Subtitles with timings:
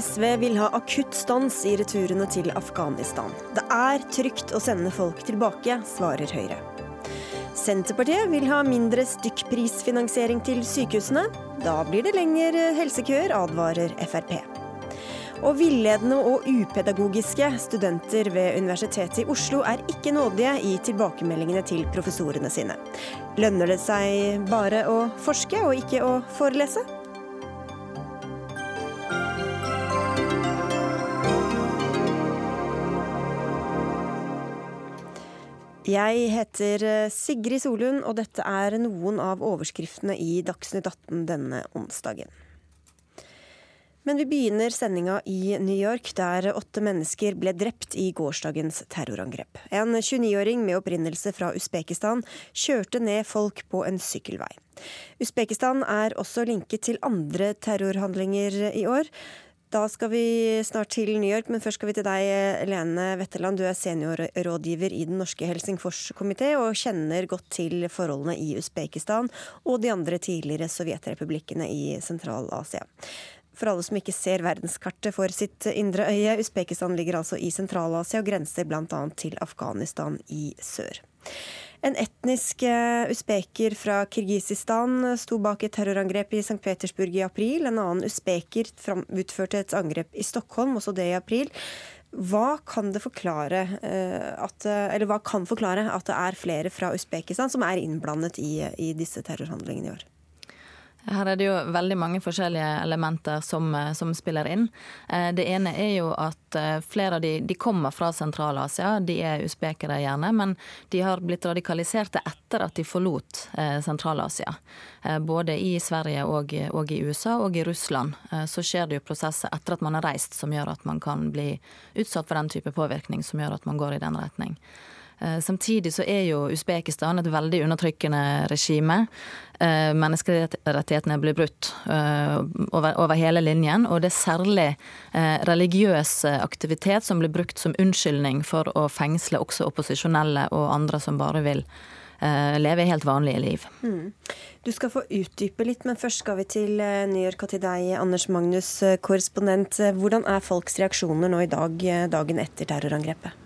[0.00, 3.32] SV vil ha akutt stans i returene til Afghanistan.
[3.56, 6.60] Det er trygt å sende folk tilbake, svarer Høyre.
[7.58, 11.26] Senterpartiet vil ha mindre stykkprisfinansiering til sykehusene.
[11.66, 14.49] Da blir det lengre helsekøer, advarer Frp.
[15.40, 21.86] Og villedende og upedagogiske studenter ved Universitetet i Oslo er ikke nådige i tilbakemeldingene til
[21.94, 22.76] professorene sine.
[23.40, 26.84] Lønner det seg bare å forske og ikke å forelese?
[35.90, 41.64] Jeg heter eh, Sigrid Solund, og dette er noen av overskriftene i Dagsnytt 18 denne
[41.72, 42.28] onsdagen.
[44.02, 49.60] Men vi begynner sendinga i New York, der åtte mennesker ble drept i gårsdagens terrorangrep.
[49.70, 52.24] En 29-åring med opprinnelse fra Usbekistan
[52.56, 54.50] kjørte ned folk på en sykkelvei.
[55.20, 59.10] Usbekistan er også linket til andre terrorhandlinger i år.
[59.70, 60.24] Da skal vi
[60.66, 63.60] snart til New York, men først skal vi til deg, Lene Wetterland.
[63.60, 69.30] Du er seniorrådgiver i Den norske Helsingforskomité og kjenner godt til forholdene i Usbekistan
[69.62, 72.82] og de andre tidligere sovjetrepublikkene i Sentral-Asia.
[73.56, 78.22] For alle som ikke ser verdenskartet for sitt indre øye, Usbekistan ligger altså i Sentral-Asia
[78.22, 79.02] og grenser bl.a.
[79.18, 81.02] til Afghanistan i sør.
[81.80, 86.58] En etnisk eh, usbeker fra Kirgisistan sto bak et terrorangrep i St.
[86.60, 87.64] Petersburg i april.
[87.64, 88.68] En annen usbeker
[89.08, 91.48] utførte et angrep i Stockholm, også det i april.
[92.10, 97.52] Hva kan, forklare eh, at, eller hva kan forklare at det er flere fra Usbekistan
[97.52, 100.08] som er innblandet i, i disse terrorhandlingene i år?
[101.04, 104.68] Her er det jo veldig mange forskjellige elementer som, eh, som spiller inn.
[105.08, 108.98] Eh, det ene er jo at eh, flere av de, de kommer fra Sentral-Asia.
[109.00, 110.56] De er usbekere gjerne, men
[110.88, 113.46] de har blitt radikaliserte etter at de forlot
[113.84, 114.52] Sentral-Asia.
[115.20, 118.16] Både i Sverige og, og, i USA og i Russland
[118.50, 121.30] så skjer det jo prosesser etter at man har reist som gjør at man kan
[121.32, 121.54] bli
[121.94, 124.58] utsatt for den type påvirkning som gjør at man går i den retning.
[125.20, 129.02] Eh, samtidig så er jo Usbekistan et veldig undertrykkende regime.
[129.60, 132.38] Eh, menneskerettighetene blir brutt eh,
[132.72, 134.68] over, hele linjen, og det er særlig
[135.44, 141.18] religiøs aktivitet som blir brukt som unnskyldning for å fengsle også opposisjonelle og andre som
[141.20, 141.64] bare vil
[142.20, 143.62] leve helt vanlige liv.
[143.80, 144.12] Mm.
[144.60, 147.94] Du skal få utdype litt, men først skal vi til New York og til deg,
[147.96, 149.80] Anders Magnus, korrespondent.
[149.96, 153.39] Hvordan er folks reaksjoner nå i dag, dagen etter terrorangrepet?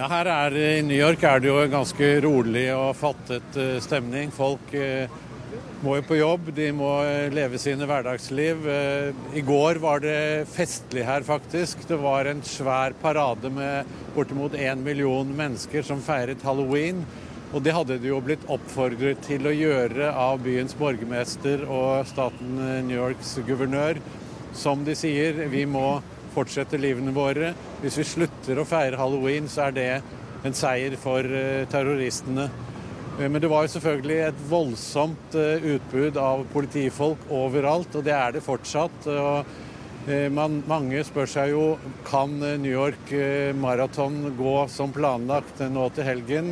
[0.00, 4.30] Ja, her er, I New York er det jo ganske rolig og fattet uh, stemning.
[4.32, 5.10] Folk uh,
[5.84, 8.64] må jo på jobb, de må uh, leve sine hverdagsliv.
[9.36, 11.84] I går var det festlig her, faktisk.
[11.84, 17.02] Det var en svær parade med bortimot én million mennesker som feiret halloween.
[17.52, 22.56] Og det hadde de jo blitt oppfordret til å gjøre av byens borgermester og staten
[22.88, 24.00] New Yorks guvernør.
[24.56, 26.00] Som de sier, vi må
[26.34, 27.52] fortsette livene våre.
[27.82, 29.90] Hvis vi slutter å feire halloween, så er det
[30.46, 32.48] en seier for eh, terroristene.
[33.18, 38.16] Eh, men det var jo selvfølgelig et voldsomt eh, utbud av politifolk overalt, og det
[38.16, 39.10] er det fortsatt.
[40.32, 41.64] Man, mange spør seg jo
[42.06, 43.10] kan New York
[43.60, 46.48] Marathon gå som planlagt nå til helgen.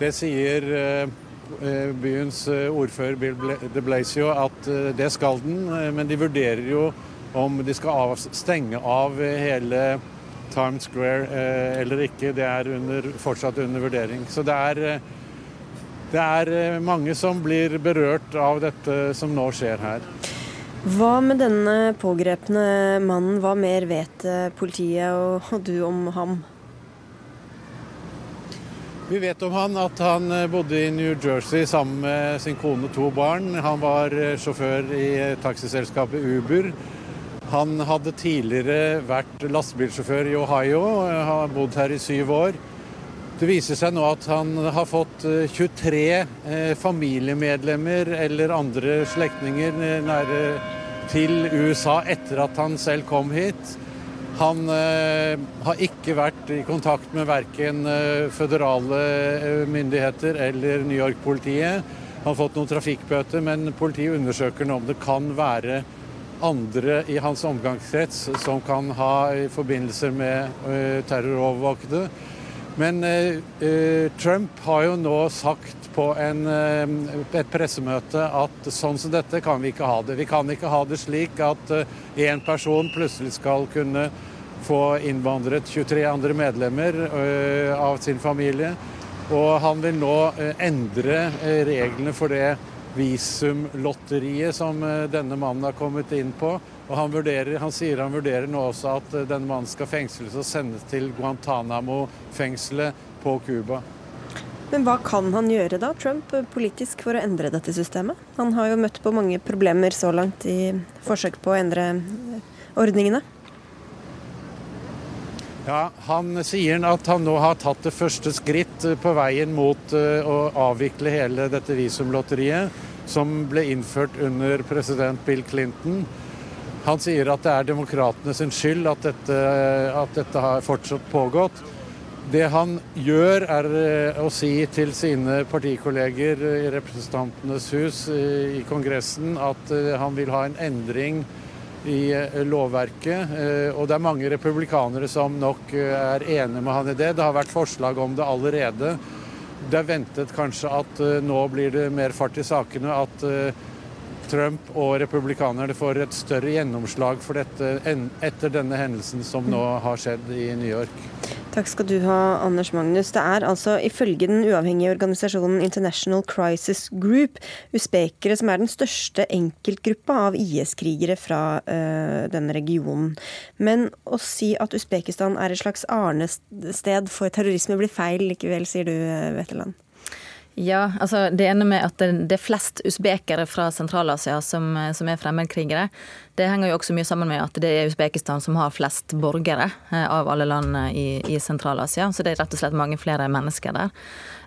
[0.00, 0.66] Det sier
[2.02, 4.66] byens ordfører Bill de Blasio at
[4.98, 6.88] det skal den, men de vurderer jo
[7.32, 10.00] om de skal av, stenge av hele
[10.52, 14.26] Times Square eh, eller ikke, det er under, fortsatt under vurdering.
[14.28, 15.00] Så det er, eh,
[16.12, 20.06] det er eh, mange som blir berørt av dette som nå skjer her.
[20.82, 26.40] Hva med denne pågrepne mannen, hva mer vet eh, politiet og, og du om ham?
[29.12, 32.94] Vi vet om han at han bodde i New Jersey sammen med sin kone og
[32.96, 33.50] to barn.
[33.60, 35.08] Han var sjåfør i
[35.42, 36.70] taxiselskapet Uber.
[37.52, 40.80] Han hadde tidligere vært lastebilsjåfør i Ohio,
[41.28, 42.56] har bodd her i syv år.
[43.36, 49.76] Det viser seg nå at han har fått 23 eh, eh, familiemedlemmer eller andre slektninger
[49.84, 50.42] eh, nære
[51.12, 53.76] til USA etter at han selv kom hit.
[54.40, 55.36] Han eh,
[55.66, 57.84] har ikke vært i kontakt med verken
[58.32, 61.82] føderale myndigheter eller New York-politiet.
[62.22, 65.82] Han har fått noen trafikkbøter, men politiet undersøker nå om det kan være
[66.42, 72.08] andre i hans omgangskrets som kan ha forbindelser med uh, terrorovervåkede.
[72.76, 76.46] Men uh, Trump har jo nå sagt på en,
[77.36, 80.16] et pressemøte at sånn som dette kan vi ikke ha det.
[80.16, 81.74] Vi kan ikke ha det slik at
[82.16, 84.06] én person plutselig skal kunne
[84.64, 86.96] få innvandret 23 andre medlemmer
[87.76, 88.72] av sin familie.
[89.36, 90.16] Og han vil nå
[90.56, 91.26] endre
[91.68, 92.54] reglene for det
[92.96, 94.80] visumlotteriet som
[95.12, 96.56] denne mannen har kommet inn på.
[96.88, 100.44] Og han, vurderer, han sier han vurderer nå også at denne mannen skal fengsles og
[100.44, 103.80] sendes til Guantánamo-fengselet på Cuba.
[104.72, 108.16] Men hva kan han gjøre da, Trump, politisk for å endre dette systemet?
[108.38, 110.72] Han har jo møtt på mange problemer så langt i
[111.04, 112.46] forsøk på å endre eh,
[112.80, 113.20] ordningene.
[115.62, 119.92] Ja, Han sier at han nå har tatt det første skritt eh, på veien mot
[119.94, 122.72] eh, å avvikle hele dette visumlotteriet,
[123.06, 126.00] som ble innført under president Bill Clinton.
[126.82, 129.36] Han sier at det er demokratene sin skyld at dette,
[130.02, 131.62] at dette har fortsatt pågått.
[132.34, 139.38] Det han gjør, er eh, å si til sine partikolleger i Representantenes hus i Kongressen
[139.38, 139.70] at
[140.02, 141.22] han vil ha en endring
[141.88, 142.12] i
[142.46, 143.32] lovverket.
[143.74, 147.12] Og det er mange republikanere som nok er enige med han i det.
[147.18, 148.94] Det har vært forslag om det allerede.
[149.70, 152.94] Det er ventet kanskje at nå blir det mer fart i sakene.
[153.02, 153.26] At
[154.30, 157.74] Trump og republikanerne får et større gjennomslag for dette
[158.22, 161.08] etter denne hendelsen som nå har skjedd i New York.
[161.52, 163.10] Takk skal du ha, Anders Magnus.
[163.12, 167.36] Det er altså ifølge den uavhengige organisasjonen International Crisis Group
[167.76, 173.12] usbekere som er den største enkeltgruppa av IS-krigere fra uh, denne regionen.
[173.60, 178.88] Men å si at Usbekistan er et slags arnested for terrorisme blir feil likevel, sier
[178.88, 178.96] du,
[179.36, 179.76] Wetterland?
[180.54, 185.20] Ja, altså Det ene med at det, er flest usbekere fra Sentral-Asia som, som, er
[185.20, 185.86] fremmedkrigere,
[186.36, 189.70] det henger jo også mye sammen med at det er Usbekistan som har flest borgere
[189.90, 192.10] eh, av alle landene i, i Sentral-Asia.
[192.12, 193.94] Så det er rett og slett mange flere mennesker der.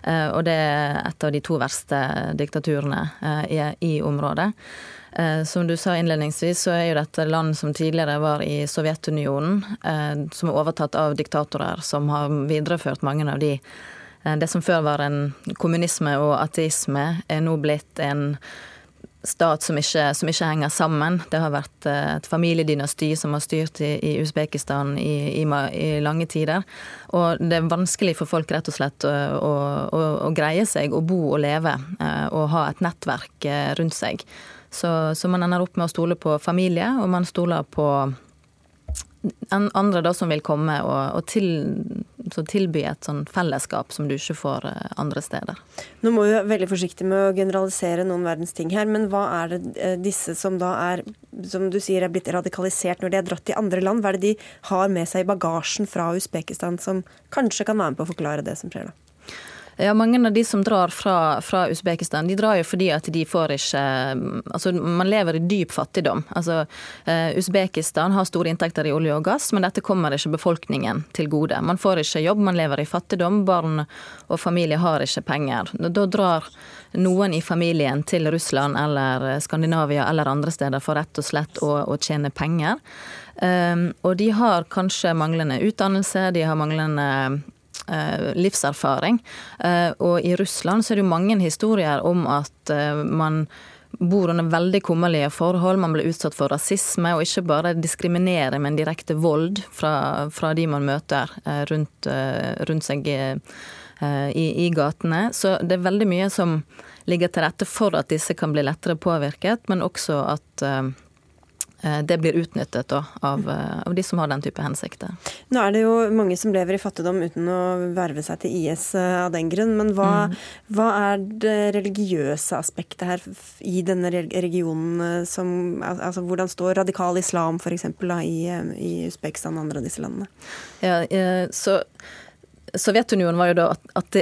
[0.02, 2.00] Eh, og det er et av de to verste
[2.38, 3.60] diktaturene eh, i,
[3.96, 4.52] i området.
[5.48, 9.62] Som du sa innledningsvis, så er jo dette land som tidligere var i Sovjetunionen,
[10.28, 13.95] som er overtatt av diktatorer som har videreført mange av de Eh,
[14.34, 15.20] det som før var en
[15.60, 18.32] kommunisme og ateisme, er nå blitt en
[19.26, 21.18] stat som ikke, som ikke henger sammen.
[21.30, 25.88] Det har vært eh, et familiedynasti som har styrt i, i Usbekistan i, i, i,
[26.04, 26.66] lange tider.
[27.16, 31.02] Og det er vanskelig for folk rett og slett å, å, å greie seg, å
[31.04, 33.50] bo og leve eh, og ha et nettverk
[33.80, 34.22] rundt seg.
[34.70, 37.86] Så, så man ender opp med å stole på familie, og man stoler på
[39.50, 41.46] andre da som vil komme og, og til,
[42.50, 45.60] tilby et sånn fellesskap som du ikke får eh, andre steder.
[46.04, 49.24] Nå må vi være veldig forsiktige med å generalisere noen verdens ting her, men hva
[49.42, 51.04] er det eh, disse som da er,
[51.46, 54.20] som du sier er blitt radikalisert når de er dratt til andre land, hva er
[54.20, 58.08] det de har med seg i bagasjen fra Usbekistan som kanskje kan være med på
[58.08, 58.96] å forklare det som skjer da?
[59.76, 63.24] Ja, Mange av de som drar fra, fra Usbekistan, de drar jo fordi at de
[63.28, 63.82] får ikke
[64.54, 66.22] Altså, man lever i dyp fattigdom.
[66.38, 66.62] Altså,
[67.06, 71.28] uh, Usbekistan har store inntekter i olje og gass, men dette kommer ikke befolkningen til
[71.28, 71.58] gode.
[71.60, 75.72] Man får ikke jobb, man lever i fattigdom, barn og familie har ikke penger.
[75.76, 76.48] Da drar
[76.96, 81.72] noen i familien til Russland eller Skandinavia eller andre steder for rett og slett å,
[81.84, 82.80] å tjene penger.
[83.36, 87.55] Um, og de har kanskje manglende utdannelse, de har manglende Eh,
[88.36, 89.20] livserfaring.
[89.64, 93.44] Eh, og i Russland så er det jo mange historier om at eh, man
[93.96, 95.80] bor under veldig kummerlige forhold.
[95.80, 100.66] Man blir utsatt for rasisme, og ikke bare diskriminere, men direkte vold fra, fra de
[100.68, 101.30] man møter
[101.70, 102.08] rundt,
[102.68, 103.16] rundt seg i,
[104.02, 105.30] i, i, gatene.
[105.32, 106.58] Så det er veldig mye som
[107.08, 110.82] ligger til rette for at disse kan bli lettere påvirket, men også at Eh,
[112.02, 115.12] det blir utnyttet da, av, eh, av, de som har den type hensikter.
[115.52, 117.60] Nå er det jo mange som lever i fattigdom uten å
[117.96, 119.76] verve seg til IS eh, av den grunn.
[119.78, 120.36] Men hva, mm.
[120.76, 123.24] hva er det religiøse aspektet her
[123.60, 125.24] i denne regionen?
[125.28, 127.88] Som, altså, hvordan står radikal islam f.eks.
[128.24, 128.38] i,
[128.80, 130.30] i Usbekistan og andre av disse landene?
[130.80, 131.02] Ja,
[131.54, 131.80] så
[132.78, 133.64] Sovjetunionen var jo da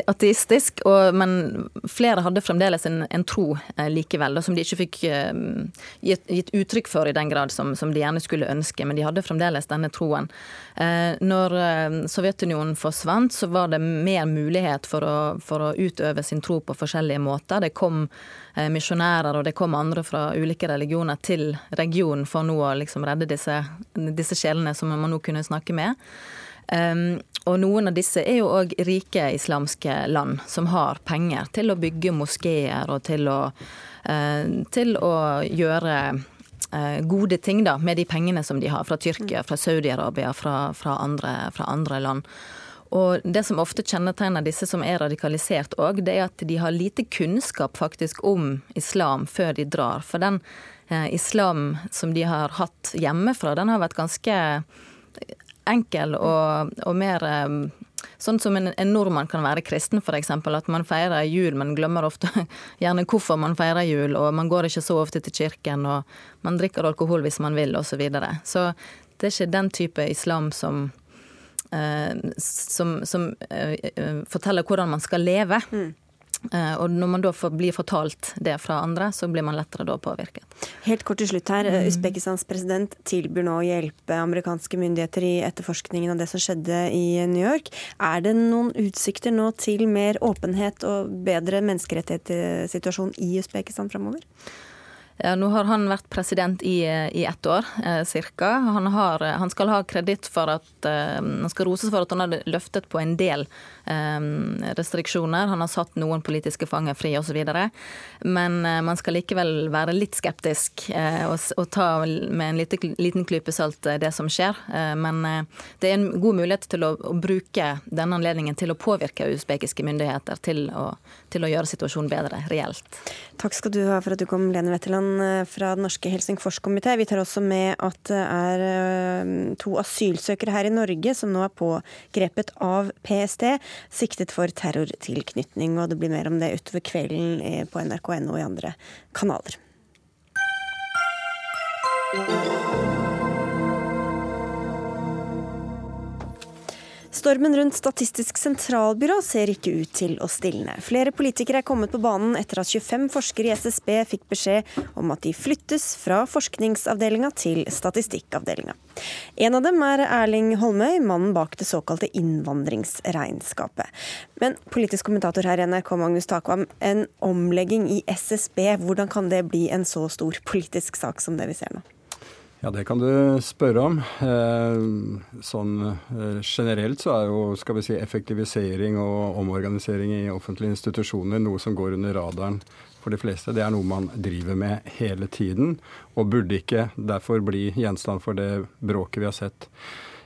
[0.06, 4.78] ateistisk, og, men flere hadde fremdeles en, en tro eh, likevel, da, som de ikke
[4.82, 5.32] fikk eh,
[6.04, 8.87] gitt, gitt, uttrykk for i den grad som, som, de gjerne skulle ønske.
[8.87, 10.28] Men de hadde fremdeles denne troen.
[10.76, 11.56] Eh, når
[12.11, 16.76] Sovjetunionen forsvant, så var det mer mulighet for å, for å utøve sin tro på
[16.76, 17.64] forskjellige måter.
[17.64, 18.06] Det kom
[18.54, 23.26] misjonærer og det kom andre fra ulike religioner til regionen for nå å liksom redde
[23.32, 23.56] disse,
[23.94, 25.99] disse sjelene som man nå kunne snakke med.
[27.44, 31.76] Og noen av disse er jo òg rike islamske land som har penger til å
[31.76, 33.40] bygge moskeer og til å,
[34.09, 38.97] uh, til å gjøre uh, gode ting da, med de pengene som de har fra
[38.97, 40.97] Tyrkia, fra Saudi-Arabia, fra, fra,
[41.52, 42.30] fra, andre land.
[42.94, 46.73] Og Det som ofte kjennetegner disse som er radikalisert òg, det er at de har
[46.73, 50.04] lite kunnskap faktisk om islam før de drar.
[50.06, 50.38] For den
[50.88, 54.37] eh, islam som de har hatt hjemmefra, den har vært ganske
[55.71, 57.26] enkel og, og mer
[58.21, 60.30] Sånn som en, en nordmann kan være kristen, f.eks.
[60.30, 62.28] At man feirer jul, men glemmer ofte
[62.83, 66.59] gjerne hvorfor man feirer jul, og man går ikke så ofte til kirken, og man
[66.61, 67.94] drikker alkohol hvis man vil, osv.
[67.94, 68.30] Så, videre.
[68.44, 68.66] så
[69.18, 70.87] det er ikke den type islam som
[71.73, 75.61] eh, som, som eh, eh, forteller hvordan man skal leve.
[75.71, 75.92] Mm.
[76.52, 79.96] Eh, og når man da blir fortalt det fra andre, så blir man lettere da
[80.00, 80.44] påvirket.
[80.84, 81.68] Helt kort til slutt her.
[81.70, 81.88] Mm.
[81.88, 87.24] Usbekistans president tilbyr nå å hjelpe amerikanske myndigheter i etterforskningen av det som skjedde i
[87.30, 87.72] New York.
[88.02, 94.24] Er det noen utsikter nå til mer åpenhet og bedre menneskerettighetssituasjon i Usbekistan framover?
[95.14, 98.02] Nå har han vært president i, i ett år eh,
[98.35, 98.49] ca.
[98.75, 102.42] Han, han, skal ha kreditt for at eh, Han skal roses for at han har
[102.50, 103.47] løftet på en del
[103.85, 105.47] restriksjoner.
[105.47, 107.37] Han har satt noen politiske fanger fri osv.
[108.25, 112.94] Men eh, man skal likevel være litt skeptisk eh, og, og ta med en liten,
[112.99, 114.56] liten klype salt eh, det som skjer.
[114.99, 115.23] Men
[115.80, 119.85] det er en god mulighet til å, å bruke denne anledningen til å påvirke usbekiske
[119.87, 120.87] myndigheter til å,
[121.33, 123.00] til å gjøre situasjonen bedre reelt.
[123.40, 125.03] Takk skal du ha for at du kom, Lene Wetterland
[125.50, 126.96] fra Den norske Helsingforskomité.
[127.00, 131.54] Vi tar også med at det er to asylsøkere her i Norge som nå er
[131.58, 133.44] pågrepet av PST
[133.92, 135.78] siktet for terrortilknytning.
[135.80, 138.75] Og det blir mer om det utover kvelden på nrk.no og i andre
[139.16, 139.61] kanaler.
[147.14, 150.73] Stormen rundt Statistisk sentralbyrå ser ikke ut til å stilne.
[150.83, 155.14] Flere politikere er kommet på banen etter at 25 forskere i SSB fikk beskjed om
[155.14, 158.75] at de flyttes fra forskningsavdelinga til statistikkavdelinga.
[159.47, 163.94] En av dem er Erling Holmøy, mannen bak det såkalte innvandringsregnskapet.
[164.42, 169.44] Men politisk kommentator her i NRK, Magnus Takvam, en omlegging i SSB, hvordan kan det
[169.54, 171.87] bli en så stor politisk sak som det vi ser nå?
[172.64, 173.99] Ja, det kan du spørre om.
[174.25, 180.73] Eh, sånn eh, generelt så er jo skal vi si, effektivisering og omorganisering i offentlige
[180.73, 182.56] institusjoner noe som går under radaren
[183.02, 183.52] for de fleste.
[183.52, 185.76] Det er noe man driver med hele tiden,
[186.16, 189.68] og burde ikke derfor bli gjenstand for det bråket vi har sett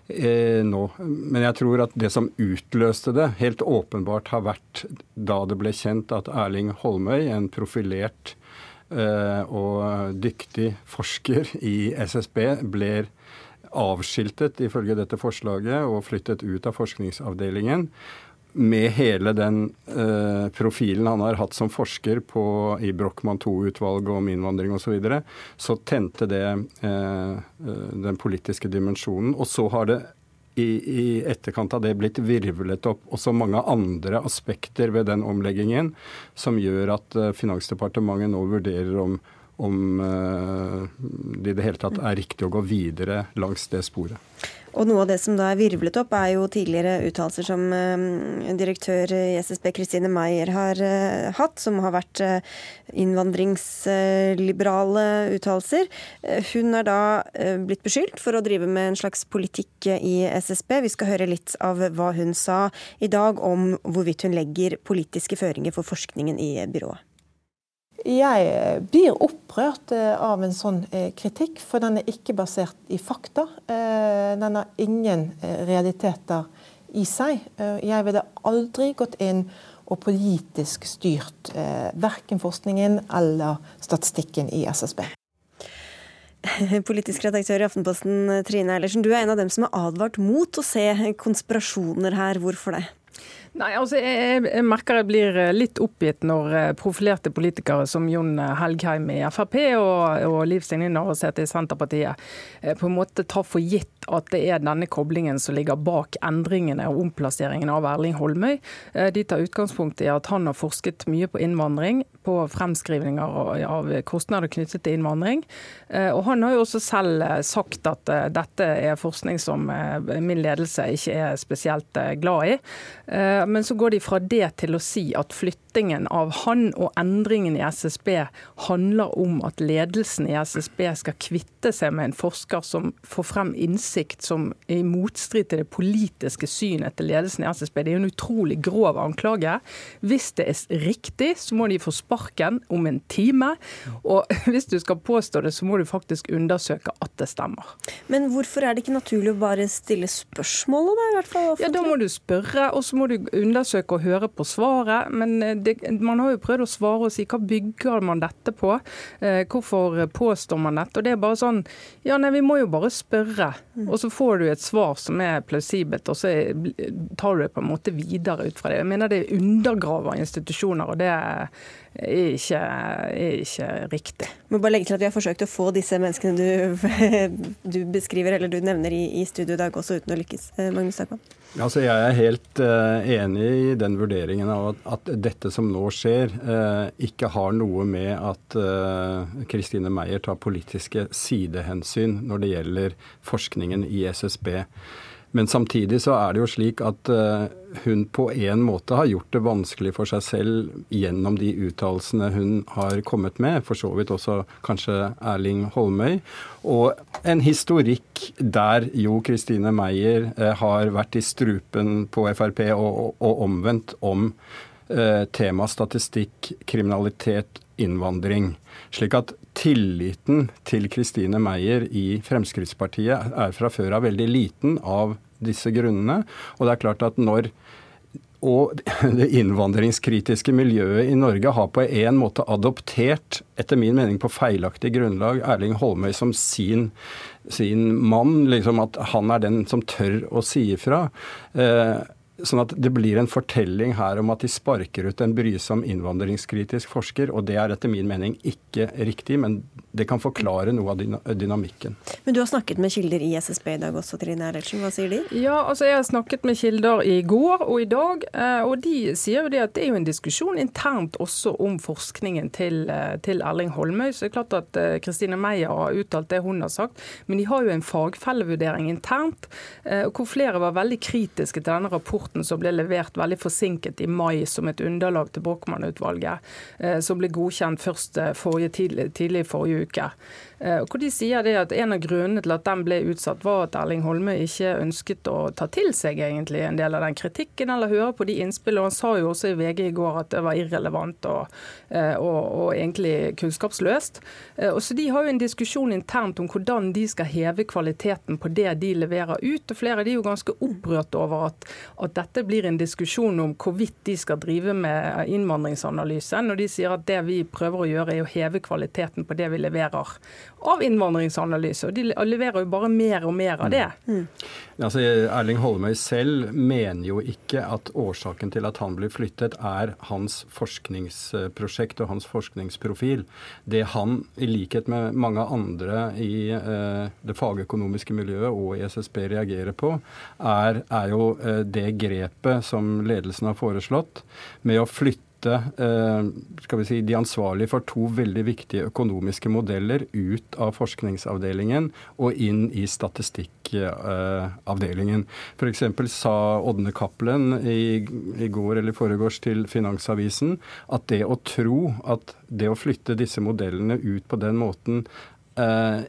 [0.07, 0.85] eh, nå.
[1.03, 4.87] Men jeg tror at det som utløste det, helt åpenbart har vært
[5.19, 8.39] da det ble kjent at Erling Holmøy, en profilert
[8.89, 12.39] og dyktig forsker i SSB
[12.73, 13.11] blir
[13.77, 17.89] avskiltet ifølge dette forslaget og flyttet ut av forskningsavdelingen.
[18.59, 22.43] Med hele den eh, profilen han har hatt som forsker på,
[22.81, 25.21] i Brochmann II-utvalget om innvandring osv., så, videre,
[25.61, 29.37] så tente det eh, eh, den politiske dimensjonen.
[29.37, 30.01] Og så har det
[30.59, 30.69] i,
[31.01, 35.93] i, etterkant av det blitt virvlet opp også mange andre aspekter ved den omleggingen
[36.39, 39.19] som gjør at uh, Finansdepartementet nå vurderer om,
[39.59, 44.19] om uh, det i det hele tatt er riktig å gå videre langs det sporet.
[44.79, 47.99] Og noe av det som da er virvlet opp, er jo tidligere uttalelser som eh,
[48.59, 52.41] direktør i SSB Kristine Meyer har eh, hatt, som har vært eh,
[52.93, 55.05] innvandringsliberale
[55.37, 55.85] uttalelser.
[56.53, 57.01] Hun er da
[57.65, 60.71] blitt beskyldt for å drive med en slags politikk i SSB.
[60.85, 62.71] Vi skal høre litt av hva hun sa
[63.03, 67.08] i dag om hvorvidt hun legger politiske føringer for forskningen i byrået.
[68.07, 72.99] Jeg blir opprørt eh, av en sånn eh, kritikk, for den er ikke basert i
[73.03, 73.49] fakta.
[73.67, 75.33] Eh, den har ingen
[75.67, 76.47] realiteter
[76.95, 77.43] i seg.
[77.59, 79.43] Jeg ville aldri gått inn
[79.89, 81.51] og politisk styrt
[82.01, 85.03] verken forskningen eller statistikken i SSB.
[86.89, 89.05] Politisk redaktør i Aftenposten, Trine Eilertsen.
[89.05, 90.87] Du er en av dem som har advart mot å se
[91.21, 92.41] konspirasjoner her.
[92.41, 92.87] Hvorfor det?
[93.59, 98.05] Nei, altså jeg, jeg, merker jeg blir eh, litt oppgitt når eh, profilerte politikere som
[98.07, 102.23] Jon Helgheim i Frp og, og Liv Signe Navarsete i Senterpartiet
[102.63, 106.21] eh, på en måte tar for gitt at det er denne koblingen som ligger bak
[106.23, 108.55] endringene og omplasseringen av Erling Holmøy.
[109.13, 114.53] De tar utgangspunkt i at han har forsket mye på innvandring, på fremskrivninger av kostnader
[114.53, 115.43] knyttet til innvandring.
[116.13, 118.05] Og han har jo også selv sagt at
[118.35, 122.59] dette er forskning som min ledelse ikke er spesielt glad i.
[123.49, 127.57] Men så går de fra det til å si at flyttingen av han og endringen
[127.57, 128.11] i SSB
[128.69, 133.55] handler om at ledelsen i SSB skal kvitte seg med en forsker som får frem
[133.57, 137.83] innsikt som er i motstrid til det politiske synet til ledelsen i SSB.
[137.83, 139.59] Det er jo en utrolig grov anklage.
[140.05, 143.57] Hvis det er riktig, så må de få sparken om en time.
[144.05, 147.65] Og hvis du skal påstå det, så må du faktisk undersøke at det stemmer.
[148.09, 151.51] Men hvorfor er det ikke naturlig å bare stille spørsmål da, i hvert fall?
[151.61, 155.63] Ja, Da må du spørre, og så må du undersøke og høre på svaret, men
[155.65, 158.79] det, man har jo prøvd å svare og si hva bygger man dette på?
[159.21, 160.99] Hvorfor påstår man dette?
[160.99, 161.63] Og det er bare sånn
[162.07, 163.53] Ja, nei, vi må jo bare spørre.
[163.77, 163.89] Mm.
[163.89, 166.33] Og så får du et svar som er plausibelt, og så
[167.19, 168.81] tar du det på en måte videre ut fra det.
[168.81, 171.11] Jeg mener det undergraver institusjoner, og det
[171.95, 174.29] er ikke, er ikke riktig.
[174.49, 176.87] må bare legge til at Vi har forsøkt å få disse menneskene du,
[177.75, 180.53] du beskriver eller du nevner i, i studio i dag, også uten å lykkes.
[180.59, 181.21] Eh, Magnus Takman?
[181.59, 185.87] Altså, jeg er helt uh, enig i den vurderingen av at, at dette som nå
[185.95, 188.59] skjer, uh, ikke har noe med at
[189.49, 194.59] Kristine uh, Meyer tar politiske sidehensyn når det gjelder forskningen i SSB.
[195.37, 197.49] Men samtidig så er det jo slik at uh,
[197.85, 202.55] hun på en måte har gjort det vanskelig for seg selv gjennom de uttalelsene hun
[202.73, 206.21] har kommet med, for så vidt også kanskje Erling Holmøy.
[206.65, 206.97] Og
[207.29, 213.45] en historikk der jo Kristine Meyer uh, har vært i strupen på Frp og, og
[213.45, 214.33] omvendt om
[214.89, 218.53] eh, tema statistikk, kriminalitet, innvandring.
[218.95, 225.17] Slik at tilliten til Kristine Meyer i Fremskrittspartiet er fra før av veldig liten av
[225.43, 226.23] disse grunnene.
[226.59, 227.53] Og det er klart at når
[228.47, 228.79] og
[229.19, 234.93] det innvandringskritiske miljøet i Norge har på en måte adoptert, etter min mening på feilaktig
[234.95, 236.91] grunnlag, Erling Holmøy som sin,
[237.51, 238.45] sin mann.
[238.53, 241.09] Liksom at han er den som tør å si ifra.
[241.55, 241.99] Eh,
[242.47, 246.93] Sånn at det blir en fortelling her om at de sparker ut en brysom innvandringskritisk
[246.93, 249.63] forsker, og det er etter min mening ikke riktig, men
[249.99, 251.03] det kan forklare noe av
[251.39, 251.97] dynamikken.
[252.25, 254.83] Men du har snakket med kilder i SSB i dag også, Trine Eilertsen.
[254.83, 255.21] Hva sier de?
[255.37, 259.15] Ja, altså jeg har snakket med kilder i går og i dag, eh, og de
[259.19, 263.17] sier jo det at det er jo en diskusjon internt også om forskningen til, eh,
[263.25, 264.13] til Erling Holmøy.
[264.13, 267.41] Så det er klart at eh, Kristine Meyer har uttalt det hun har sagt, men
[267.41, 269.49] de har jo en fagfellevurdering internt,
[270.15, 274.47] hvor flere var veldig kritiske til denne rapporten som ble levert veldig forsinket i mai
[274.47, 276.39] som et underlag til Brochmann-utvalget,
[276.79, 279.88] eh, som ble godkjent først eh, forrige, tidlig, tidlig forrige uke.
[280.58, 283.69] Eh, hvor de sier det at En av grunnene til at den ble utsatt, var
[283.69, 287.71] at Erling Holme ikke ønsket å ta til seg egentlig en del av den kritikken
[287.71, 288.89] eller høre på de innspillene.
[288.89, 291.55] Han sa jo også i VG i går at det var irrelevant og,
[291.89, 294.21] eh, og, og egentlig kunnskapsløst.
[294.57, 298.39] Eh, og så De har jo en diskusjon internt om hvordan de skal heve kvaliteten
[298.41, 299.71] på det de leverer ut.
[299.71, 301.69] og Flere de er jo ganske opprørt over at,
[302.03, 306.95] at dette blir en diskusjon om hvorvidt de skal drive med innvandringsanalyse, når de sier
[306.95, 310.19] at det vi prøver å gjøre er å heve kvaliteten på det vi leverer
[310.61, 311.89] av innvandringsanalyse.
[311.89, 313.87] Og de leverer jo bare mer og mer av det.
[314.09, 314.25] Mm.
[314.79, 319.95] Altså, Erling Holmøy selv mener jo ikke at årsaken til at han blir flyttet, er
[320.11, 323.25] hans forskningsprosjekt og hans forskningsprofil.
[323.67, 329.25] Det han, i likhet med mange andre i eh, det fagøkonomiske miljøet og i SSB
[329.35, 329.97] reagerer på,
[330.39, 334.23] er, er jo eh, det grepet som ledelsen har foreslått
[334.63, 336.25] med å flytte flytte eh,
[336.63, 342.33] skal vi si, de ansvarlige for to veldig viktige økonomiske modeller ut av forskningsavdelingen og
[342.35, 345.27] inn i statistikkavdelingen.
[345.59, 345.83] F.eks.
[346.11, 348.07] sa Ådne Cappelen i,
[348.39, 353.41] i går eller foregårs til Finansavisen at det å tro at det å flytte disse
[353.41, 355.07] modellene ut på den måten
[355.57, 356.03] eh,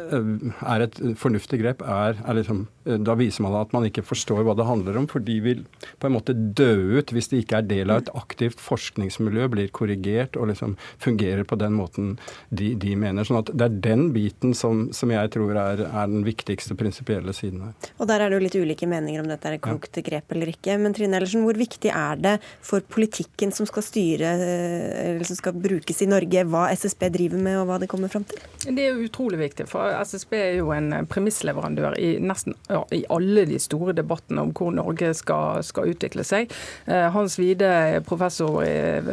[0.00, 2.64] er et fornuftig grep, er, er liksom,
[3.04, 5.08] da viser man at man ikke forstår hva det handler om.
[5.10, 5.64] For de vil
[6.00, 9.72] på en måte dø ut hvis de ikke er del av et aktivt forskningsmiljø, blir
[9.74, 12.12] korrigert og liksom fungerer på den måten
[12.48, 13.26] de, de mener.
[13.26, 17.34] sånn at det er den biten som, som jeg tror er, er den viktigste prinsipielle
[17.36, 17.90] siden her.
[17.98, 20.04] Og der er det jo litt ulike meninger om dette er et klokt ja.
[20.06, 20.78] grep eller ikke.
[20.80, 22.36] Men Trine Ellersen, hvor viktig er det
[22.66, 24.34] for politikken som skal styre,
[25.14, 28.26] eller som skal brukes i Norge, hva SSB driver med og hva det kommer fram
[28.28, 28.40] til?
[28.66, 29.68] Det er utrolig viktig.
[29.70, 32.54] for SSB er jo en premissleverandør i nesten
[32.94, 36.52] i alle de store debattene om hvor Norge skal, skal utvikle seg.
[36.86, 37.68] Eh, Hans Wide,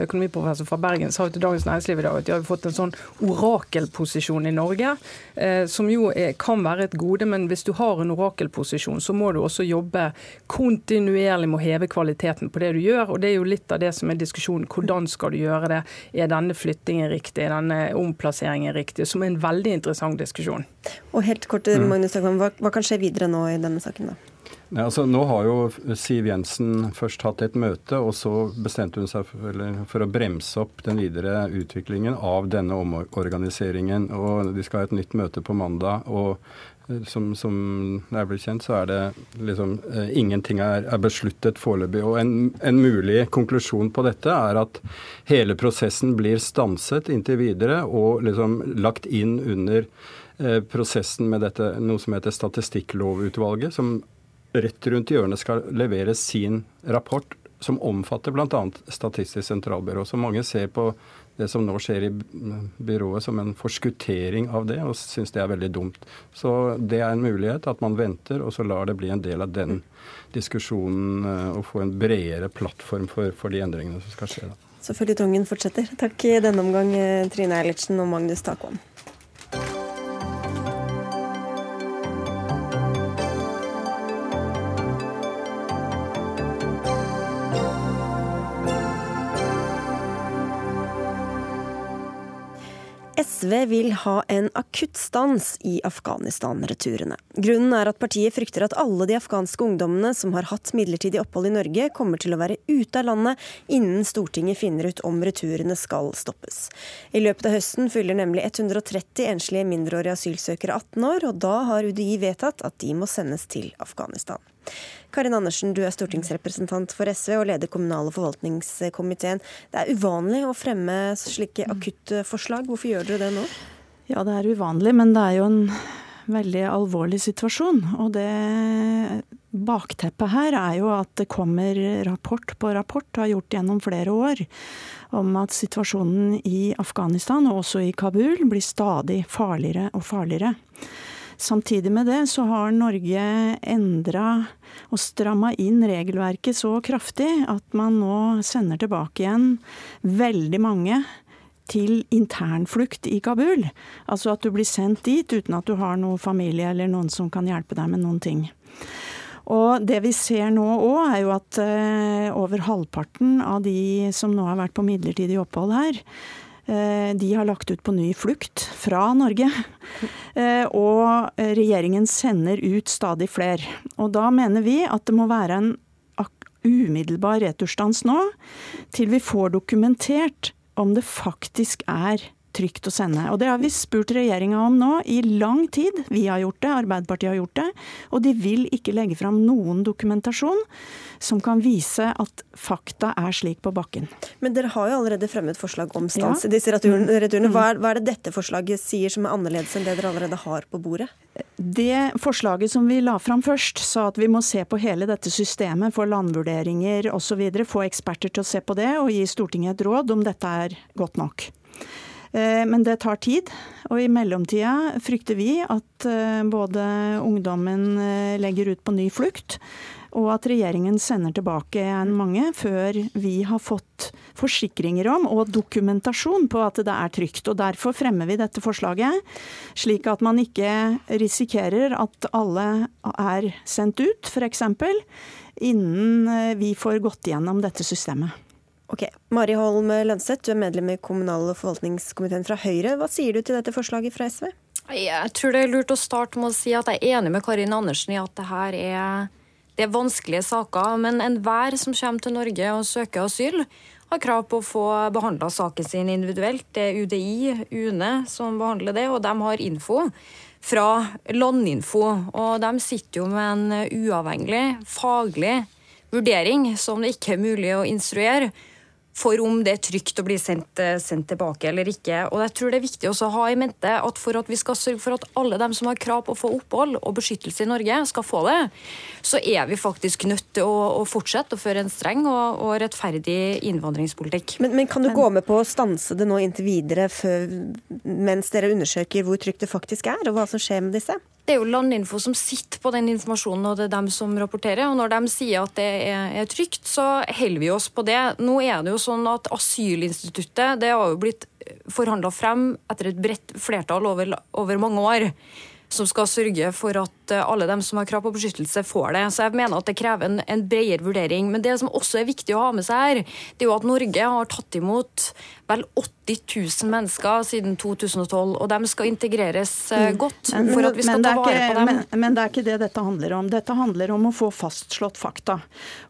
[0.03, 2.77] økonomiprofessor fra Bergen, sa jo til Dagens Næringsliv i dag at de har fått en
[2.77, 2.93] sånn
[3.25, 4.95] orakelposisjon i Norge,
[5.35, 7.27] eh, som jo er, kan være et gode.
[7.29, 10.11] Men hvis du har en orakelposisjon, så må du også jobbe
[10.51, 13.15] kontinuerlig med å heve kvaliteten på det du gjør.
[13.15, 14.69] og Det er jo litt av det som er diskusjonen.
[14.71, 15.83] Hvordan skal du gjøre det?
[16.13, 17.45] Er denne flyttingen riktig?
[17.45, 19.07] Er denne omplasseringen riktig?
[19.07, 20.66] Som er en veldig interessant diskusjon.
[21.11, 21.87] Og helt kort, mm.
[21.89, 24.11] Magnus Takvam, hva, hva, kan skje videre nå i denne saken?
[24.13, 24.33] da?
[24.69, 29.07] Ja, altså, nå har jo Siv Jensen først hatt et møte, og så bestemte hun
[29.07, 34.09] seg for, for, å bremse opp den videre utviklingen av denne omorganiseringen.
[34.11, 36.03] og De skal ha et nytt møte på mandag.
[36.11, 36.35] og
[36.89, 37.55] eh, som, som
[38.09, 38.99] det er blitt kjent, så er det
[39.39, 42.03] liksom eh, Ingenting er, er besluttet foreløpig.
[42.03, 44.83] Og en, en, mulig konklusjon på dette er at
[45.31, 50.26] hele prosessen blir stanset inntil videre og liksom lagt inn under Eh,
[50.69, 53.95] prosessen med dette, noe som heter Statistikklovutvalget, som
[54.57, 58.71] rett rundt hjørnet skal levere sin rapport som omfatter bl.a.
[58.87, 60.05] Statistisk sentralbyrå.
[60.05, 60.91] Så mange ser på
[61.37, 62.11] det som nå skjer i
[62.77, 66.05] byrået som en forskuttering av det, og syns det er veldig dumt.
[66.33, 69.45] Så det er en mulighet at man venter, og så lar det bli en del
[69.45, 69.81] av den
[70.33, 74.49] diskusjonen og få en bredere plattform for, for de endringene som skal skje.
[74.49, 74.57] da.
[74.81, 75.89] Så føljetongen fortsetter.
[75.99, 76.93] Takk i denne omgang,
[77.33, 78.77] Trine Eilertsen og Magnus Takvam.
[93.37, 97.17] SV vil ha en akuttstans i Afghanistan-returene.
[97.35, 101.51] Grunnen er at partiet frykter at alle de afghanske ungdommene som har hatt midlertidig opphold
[101.51, 105.77] i Norge, kommer til å være ute av landet innen Stortinget finner ut om returene
[105.77, 106.71] skal stoppes.
[107.13, 111.85] I løpet av høsten fyller nemlig 130 enslige mindreårige asylsøkere 18 år, og da har
[111.85, 114.41] UDI vedtatt at de må sendes til Afghanistan.
[115.15, 119.41] Karin Andersen, du er stortingsrepresentant for SV og leder kommunal- og forvaltningskomiteen.
[119.71, 122.67] Det er uvanlig å fremme slike akutte forslag.
[122.67, 123.47] Hvorfor gjør dere det nå?
[124.11, 125.61] Ja, det er uvanlig, men det er jo en
[126.31, 127.81] veldig alvorlig situasjon.
[128.03, 128.27] Og det
[129.57, 134.43] bakteppet her er jo at det kommer rapport på rapport, har gjort gjennom flere år,
[135.17, 140.53] om at situasjonen i Afghanistan, og også i Kabul, blir stadig farligere og farligere.
[141.37, 143.23] Samtidig med det så har Norge
[143.61, 144.29] endra
[144.89, 149.51] og stramma inn regelverket så kraftig at man nå sender tilbake igjen
[150.01, 151.03] veldig mange
[151.69, 153.67] til internflukt i Kabul.
[154.09, 157.29] Altså at du blir sendt dit uten at du har noe familie eller noen som
[157.29, 158.47] kan hjelpe deg med noen ting.
[159.47, 164.33] Og det vi ser nå òg, er jo at uh, over halvparten av de som
[164.33, 168.65] nå har vært på midlertidig opphold her, Eh, de har lagt ut på ny flukt
[168.75, 169.47] fra Norge.
[170.37, 173.63] Eh, og regjeringen sender ut stadig flere.
[173.97, 175.69] Og da mener vi at det må være en
[176.67, 178.17] umiddelbar returstans nå,
[178.95, 182.21] til vi får dokumentert om det faktisk er
[182.57, 183.27] trygt å sende.
[183.31, 186.03] Og Det har vi spurt regjeringa om nå i lang tid.
[186.09, 187.67] Vi har gjort det, Arbeiderpartiet har gjort det.
[188.11, 190.63] Og de vil ikke legge fram noen dokumentasjon
[191.19, 194.07] som kan vise at fakta er slik på bakken.
[194.43, 196.53] Men dere har jo allerede fremmet forslag om stans i ja.
[196.53, 197.51] disse returene.
[197.53, 200.39] Hva er, hva er det dette forslaget sier som er annerledes enn det dere allerede
[200.43, 201.09] har på bordet?
[201.57, 205.31] Det forslaget som vi la fram først, sa at vi må se på hele dette
[205.33, 207.47] systemet for landvurderinger osv.
[207.67, 210.77] Få eksperter til å se på det og gi Stortinget et råd om dette er
[210.97, 211.49] godt nok.
[212.31, 213.51] Eh, men det tar tid,
[213.89, 216.83] og i mellomtida frykter vi at eh, både
[217.23, 219.59] ungdommen eh, legger ut på ny flukt,
[220.17, 224.09] og at regjeringen sender tilbake igjen mange før vi har fått
[224.39, 227.43] forsikringer om og dokumentasjon på at det er trygt.
[227.51, 229.19] Og Derfor fremmer vi dette forslaget,
[229.77, 230.71] slik at man ikke
[231.21, 234.63] risikerer at alle er sendt ut, f.eks.
[235.61, 238.46] innen vi får gått gjennom dette systemet.
[238.87, 239.03] Ok,
[239.35, 242.95] Mari Holm Lønseth, du er medlem i kommunal- og forvaltningskomiteen fra Høyre.
[242.95, 244.47] Hva sier du til dette forslaget fra SV?
[244.95, 247.43] Jeg tror det er lurt å starte med å si at jeg er enig med
[247.43, 249.27] Karin Andersen i at det her er,
[249.75, 250.95] det er vanskelige saker.
[251.03, 253.65] Men enhver som kommer til Norge og søker asyl,
[254.07, 256.63] har krav på å få behandla saken sin individuelt.
[256.71, 260.05] Det er UDI, UNE, som behandler det, og de har info
[260.63, 260.87] fra
[261.35, 262.05] Landinfo.
[262.31, 265.57] Og de sitter jo med en uavhengig, faglig
[266.15, 268.53] vurdering som det ikke er mulig å instruere
[269.17, 272.27] for om det er trygt å bli sendt, eh, sendt, tilbake eller ikke.
[272.29, 274.59] Og jeg tror det er viktig også å ha i mente at for at vi
[274.59, 277.65] skal sørge for at alle dem som har krav på å få opphold og beskyttelse
[277.65, 278.57] i Norge, skal få det,
[279.25, 282.75] så er vi faktisk nødt til å, å fortsette å føre en streng og, og
[282.83, 284.59] rettferdig innvandringspolitikk.
[284.63, 287.49] Men, men kan du men, gå med på å stanse det nå inntil videre før,
[288.05, 291.17] mens dere undersøker hvor trygt det faktisk er, og hva som skjer med disse?
[291.47, 294.83] Det er jo Landinfo som sitter på den informasjonen, og det er dem som rapporterer.
[294.89, 298.17] Og når de sier at det er, er trygt, så holder vi oss på det.
[298.43, 301.47] Nå er det jo sånn at asylinstituttet det har jo blitt
[301.87, 305.29] forhandla frem etter et bredt flertall over, over mange år
[305.89, 309.23] som skal sørge for at eh, alle dem som har krav på beskyttelse, får det.
[309.35, 311.51] Så jeg mener at det krever en, en bredere vurdering.
[311.51, 313.21] Men det som også er viktig å ha med seg her,
[313.55, 315.29] det er jo at Norge har tatt imot
[315.67, 316.37] vel 80
[316.83, 320.19] 000 mennesker siden 2012, og de skal integreres eh, mm.
[320.19, 321.89] godt for at vi skal ta vare på dem.
[321.89, 323.49] Men, men, det er ikke det dette handler om.
[323.51, 325.59] Dette handler om å få fastslått fakta.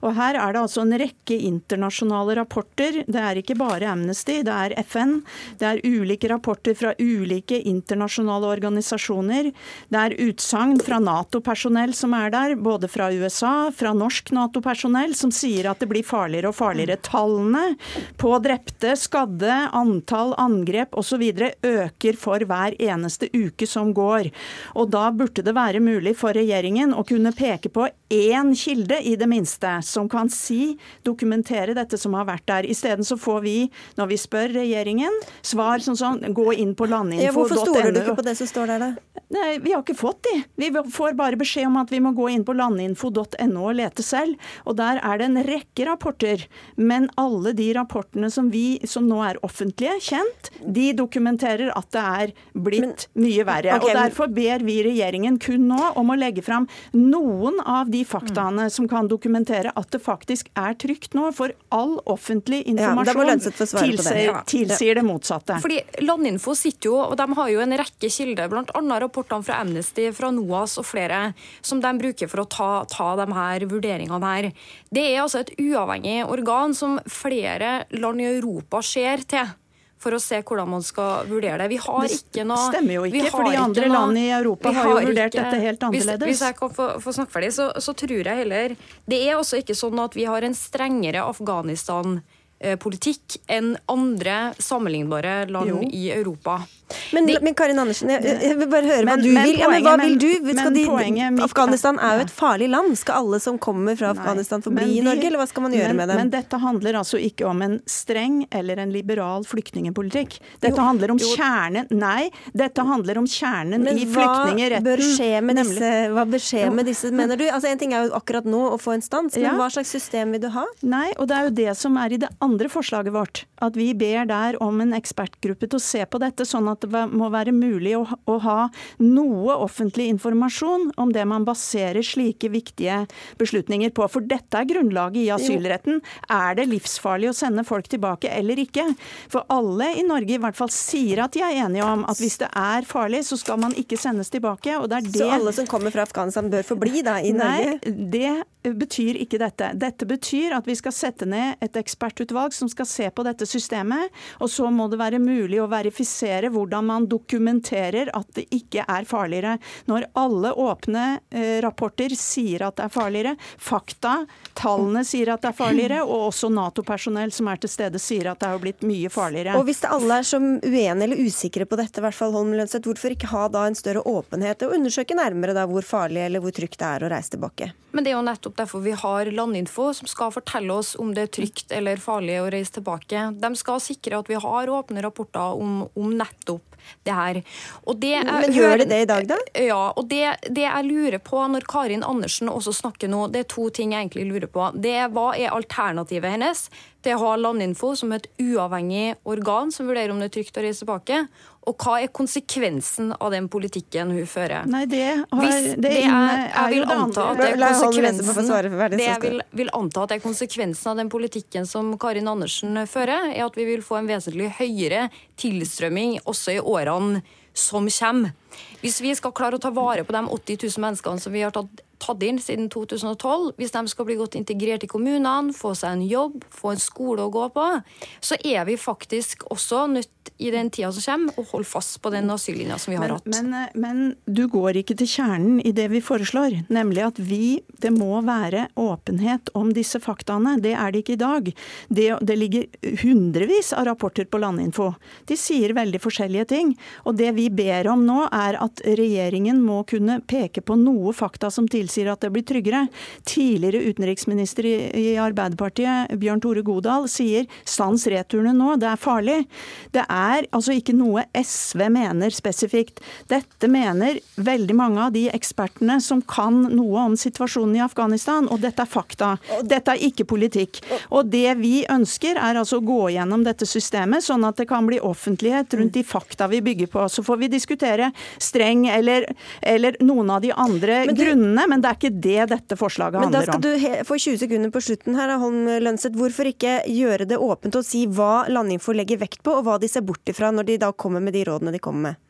[0.02, 3.02] Og her er det altså en rekke internasjonale rapporter.
[3.06, 5.20] Det er ikke bare Amnesty, det er FN.
[5.58, 9.52] Det er ulike rapporter fra ulike internasjonale organisasjoner.
[9.90, 15.32] Det er utsagn fra Nato-personell som er der, både fra USA, fra norsk Nato-personell, som
[15.34, 17.00] sier at det blir farligere og farligere.
[17.06, 17.76] Tallene
[18.20, 21.24] på drepte, skadde, antall angrep osv.
[21.64, 24.32] øker for hver eneste uke som går.
[24.76, 29.16] Og da burde det være mulig for regjeringen å kunne peke på én kilde, i
[29.16, 32.68] det minste, som kan si, dokumentere dette som har vært der.
[32.70, 33.56] Isteden så får vi,
[34.00, 37.26] når vi spør regjeringen, svar som sånn gå inn på landinfo.no.
[37.26, 39.22] Ja, hvorfor stoler du ikke på det som står der, da?
[39.34, 40.36] Nei, Vi har ikke fått de.
[40.56, 44.40] Vi får bare beskjed om at vi må gå inn på landinfo.no og lete selv.
[44.64, 46.46] Og der er det en rekke rapporter.
[46.80, 52.06] Men alle de rapportene som, vi, som nå er offentlige, kjent, de dokumenterer at det
[52.22, 53.76] er blitt men, mye verre.
[53.76, 57.97] Okay, og Derfor ber vi regjeringen kun nå om å legge fram noen av de
[57.98, 61.30] de faktaene som kan dokumentere at det faktisk er trygt nå.
[61.38, 63.38] For all offentlig informasjon ja,
[63.82, 64.42] tilsier, ja.
[64.48, 65.60] tilsier, det motsatte.
[65.64, 69.00] Fordi Landinfo sitter jo, og de har jo en rekke kilder, bl.a.
[69.04, 71.22] rapportene fra Amnesty, fra NOAS og flere,
[71.66, 74.52] som de bruker for å ta, ta de her vurderingene her.
[74.94, 79.56] Det er altså et uavhengig organ som flere land i Europa ser til
[80.02, 81.70] for å se hvordan man skal vurdere det.
[81.74, 84.74] Vi har det ikke noe Det stemmer jo ikke, for de andre landene i Europa
[84.76, 86.24] har, jo vurdert ikke, dette helt annerledes.
[86.24, 88.76] Hvis, hvis jeg kan få, få snakke ferdig, så, så, tror jeg heller
[89.10, 95.70] Det er også ikke sånn at vi har en strengere Afghanistan-politikk enn andre sammenlignbare land
[95.70, 95.82] jo.
[95.92, 96.62] i Europa.
[97.12, 99.36] Men, de, men, Karin Andersen, jeg, jeg, vil bare høre men, hva du vil.
[99.36, 100.30] Poenget, ja, men hva vil du?
[100.48, 102.94] De, Afghanistan er jo et farlig land.
[103.00, 105.92] Skal alle som kommer fra Afghanistan få bli i Norge, eller hva skal man gjøre
[105.92, 106.22] men, med dem?
[106.22, 110.38] Men dette handler altså ikke om en streng eller en liberal flyktningepolitikk.
[110.64, 111.34] Dette jo, handler om jo.
[111.36, 114.88] kjernen Nei, dette handler om kjernen i flyktningretten.
[114.88, 117.48] Bør skje med disse, hva bør skje med disse, mener du?
[117.52, 119.58] Altså En ting er jo akkurat nå å få en stans, men ja.
[119.60, 120.64] hva slags system vil du ha?
[120.88, 123.44] Nei, og det er jo det som er i det andre forslaget vårt.
[123.60, 126.86] At vi ber der om en ekspertgruppe til å se på dette, sånn at at
[126.86, 128.58] det må være mulig å, å, ha
[129.02, 133.04] noe offentlig informasjon om det man baserer slike viktige
[133.42, 134.08] beslutninger på.
[134.12, 136.02] For dette er grunnlaget i asylretten.
[136.34, 138.86] Er det livsfarlig å sende folk tilbake eller ikke?
[139.32, 142.40] For alle i Norge i hvert fall sier at de er enige om at hvis
[142.42, 144.78] det er farlig, så skal man ikke sendes tilbake.
[144.78, 147.78] Og det er det Så alle som kommer fra Afghanistan bør forbli da i Norge?
[147.82, 149.72] Nei, det betyr ikke dette.
[149.80, 154.14] Dette betyr at vi skal sette ned et ekspertutvalg som skal se på dette systemet,
[154.40, 159.08] og så må det være mulig å verifisere hvordan man dokumenterer at det ikke er
[159.08, 159.58] farligere.
[159.90, 164.20] Når alle åpne eh, rapporter sier at det er farligere, fakta,
[164.58, 168.42] tallene sier at det er farligere, og også Nato-personell som er til stede sier at
[168.42, 169.58] det har blitt mye farligere.
[169.60, 172.54] Og Hvis det alle er som uenige eller usikre på dette, i hvert fall Holm
[172.58, 176.44] Lønseth, hvorfor ikke ha da en større åpenhet og undersøke nærmere da hvor farlig eller
[176.44, 177.72] hvor trygt det er å reise tilbake?
[177.96, 181.24] Men det er jo nettopp derfor vi har Landinfo, som skal fortelle oss om det
[181.24, 183.30] er trygt eller farlig å reise tilbake.
[183.40, 187.42] De skal sikre at vi har åpne rapporter om, om nettopp det her.
[188.00, 189.38] Det er, Men gjør det det i dag, da?
[189.60, 189.80] Ja.
[189.96, 193.70] og det, det, jeg lurer på når Karin Andersen også snakker nå, det er to
[193.74, 194.70] ting jeg egentlig lurer på.
[194.76, 196.68] Det er Hva er alternativet hennes
[197.08, 200.84] til har Landinfo som et uavhengig organ som vurderer om det er trygt å reise
[200.84, 201.22] tilbake?
[201.68, 204.68] Og hva er konsekvensen av den politikken hun fører?
[204.72, 208.52] Nei, det, har, Hvis det, det er, jeg vil anta at det er konsekvensen
[208.96, 212.80] det jeg vil, vil anta at det er konsekvensen av den politikken som Karin Andersen
[212.88, 215.08] fører, er at vi vil få en vesentlig høyere
[215.40, 217.24] tilstrømming også i årene
[217.58, 218.36] som kommer.
[218.82, 221.56] Hvis vi skal klare å ta vare på de 80 000 menneskene som vi har
[221.56, 225.98] tatt tatt inn siden 2012, hvis de skal bli godt integrert i kommunene, få seg
[225.98, 227.66] en jobb, få en skole å gå på,
[228.24, 232.12] så er vi faktisk også nødt i den tida som kommer, å holde fast på
[232.12, 233.28] den asyllinja som vi har men, hatt.
[233.32, 237.62] Men, eh, men, du går ikke til kjernen i det vi foreslår, nemlig at vi,
[237.82, 240.58] det må være åpenhet om disse faktaene.
[240.62, 241.50] Det er det ikke i dag.
[241.88, 242.68] Det, det ligger
[243.06, 244.92] hundrevis av rapporter på Landinfo.
[245.32, 246.76] De sier veldig forskjellige ting.
[247.08, 251.50] Og det vi ber om nå, er at regjeringen må kunne peke på noe fakta
[251.54, 252.88] som tilsier tilsier at det blir tryggere.
[253.28, 259.38] Tidligere utenriksminister i, i Arbeiderpartiet, Bjørn Tore Godal, sier stans returene nå, det er farlig.
[259.96, 263.02] Det er altså ikke noe SV mener spesifikt.
[263.32, 268.62] Dette mener veldig mange av de ekspertene som kan noe om situasjonen i Afghanistan, og
[268.64, 269.36] dette er fakta.
[269.64, 270.82] Dette er ikke politikk.
[271.10, 274.88] Og det vi ønsker er altså å gå gjennom dette systemet, sånn at det kan
[274.88, 277.08] bli offentlighet rundt de fakta vi bygger på.
[277.12, 279.28] Så får vi diskutere streng eller,
[279.62, 281.68] eller noen av de andre men du, grunnene.
[281.70, 283.34] Men men det er ikke det dette forslaget handler om.
[283.34, 286.18] Men da skal du få 20 sekunder på slutten her, Holm Lønseth.
[286.18, 289.90] Hvorfor ikke gjøre det åpent og si hva Landinfo legger vekt på, og hva de
[289.92, 292.24] ser bort ifra når de da kommer med de rådene de kommer med?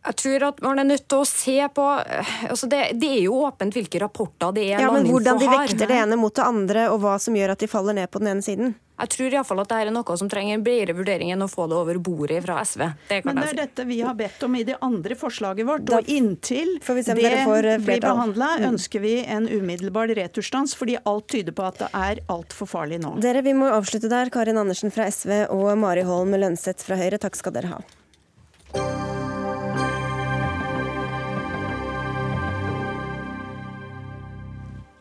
[0.00, 3.42] Jeg tror at man er nødt til å se på altså det, det, er jo
[3.44, 6.86] åpent hvilke rapporter det er ja, men Hvordan de vekter det ene mot det andre,
[6.94, 8.72] og hva som gjør at de faller ned på den ene siden?
[9.00, 11.44] Jeg tror i alle fall at dette er noe som trenger en bredere vurdering enn
[11.44, 12.84] å få det over bordet fra SV.
[13.08, 13.60] Det Men det er si.
[13.62, 15.86] dette vi har bedt om i det andre forslaget vårt.
[15.88, 18.66] Da, og inntil det eh, blir behandla, mm.
[18.72, 23.16] ønsker vi en umiddelbar returstans, fordi alt tyder på at det er altfor farlig nå.
[23.22, 24.30] Dere, Vi må avslutte der.
[24.30, 27.80] Karin Andersen fra SV og Mari Holm Lønseth fra Høyre, takk skal dere ha.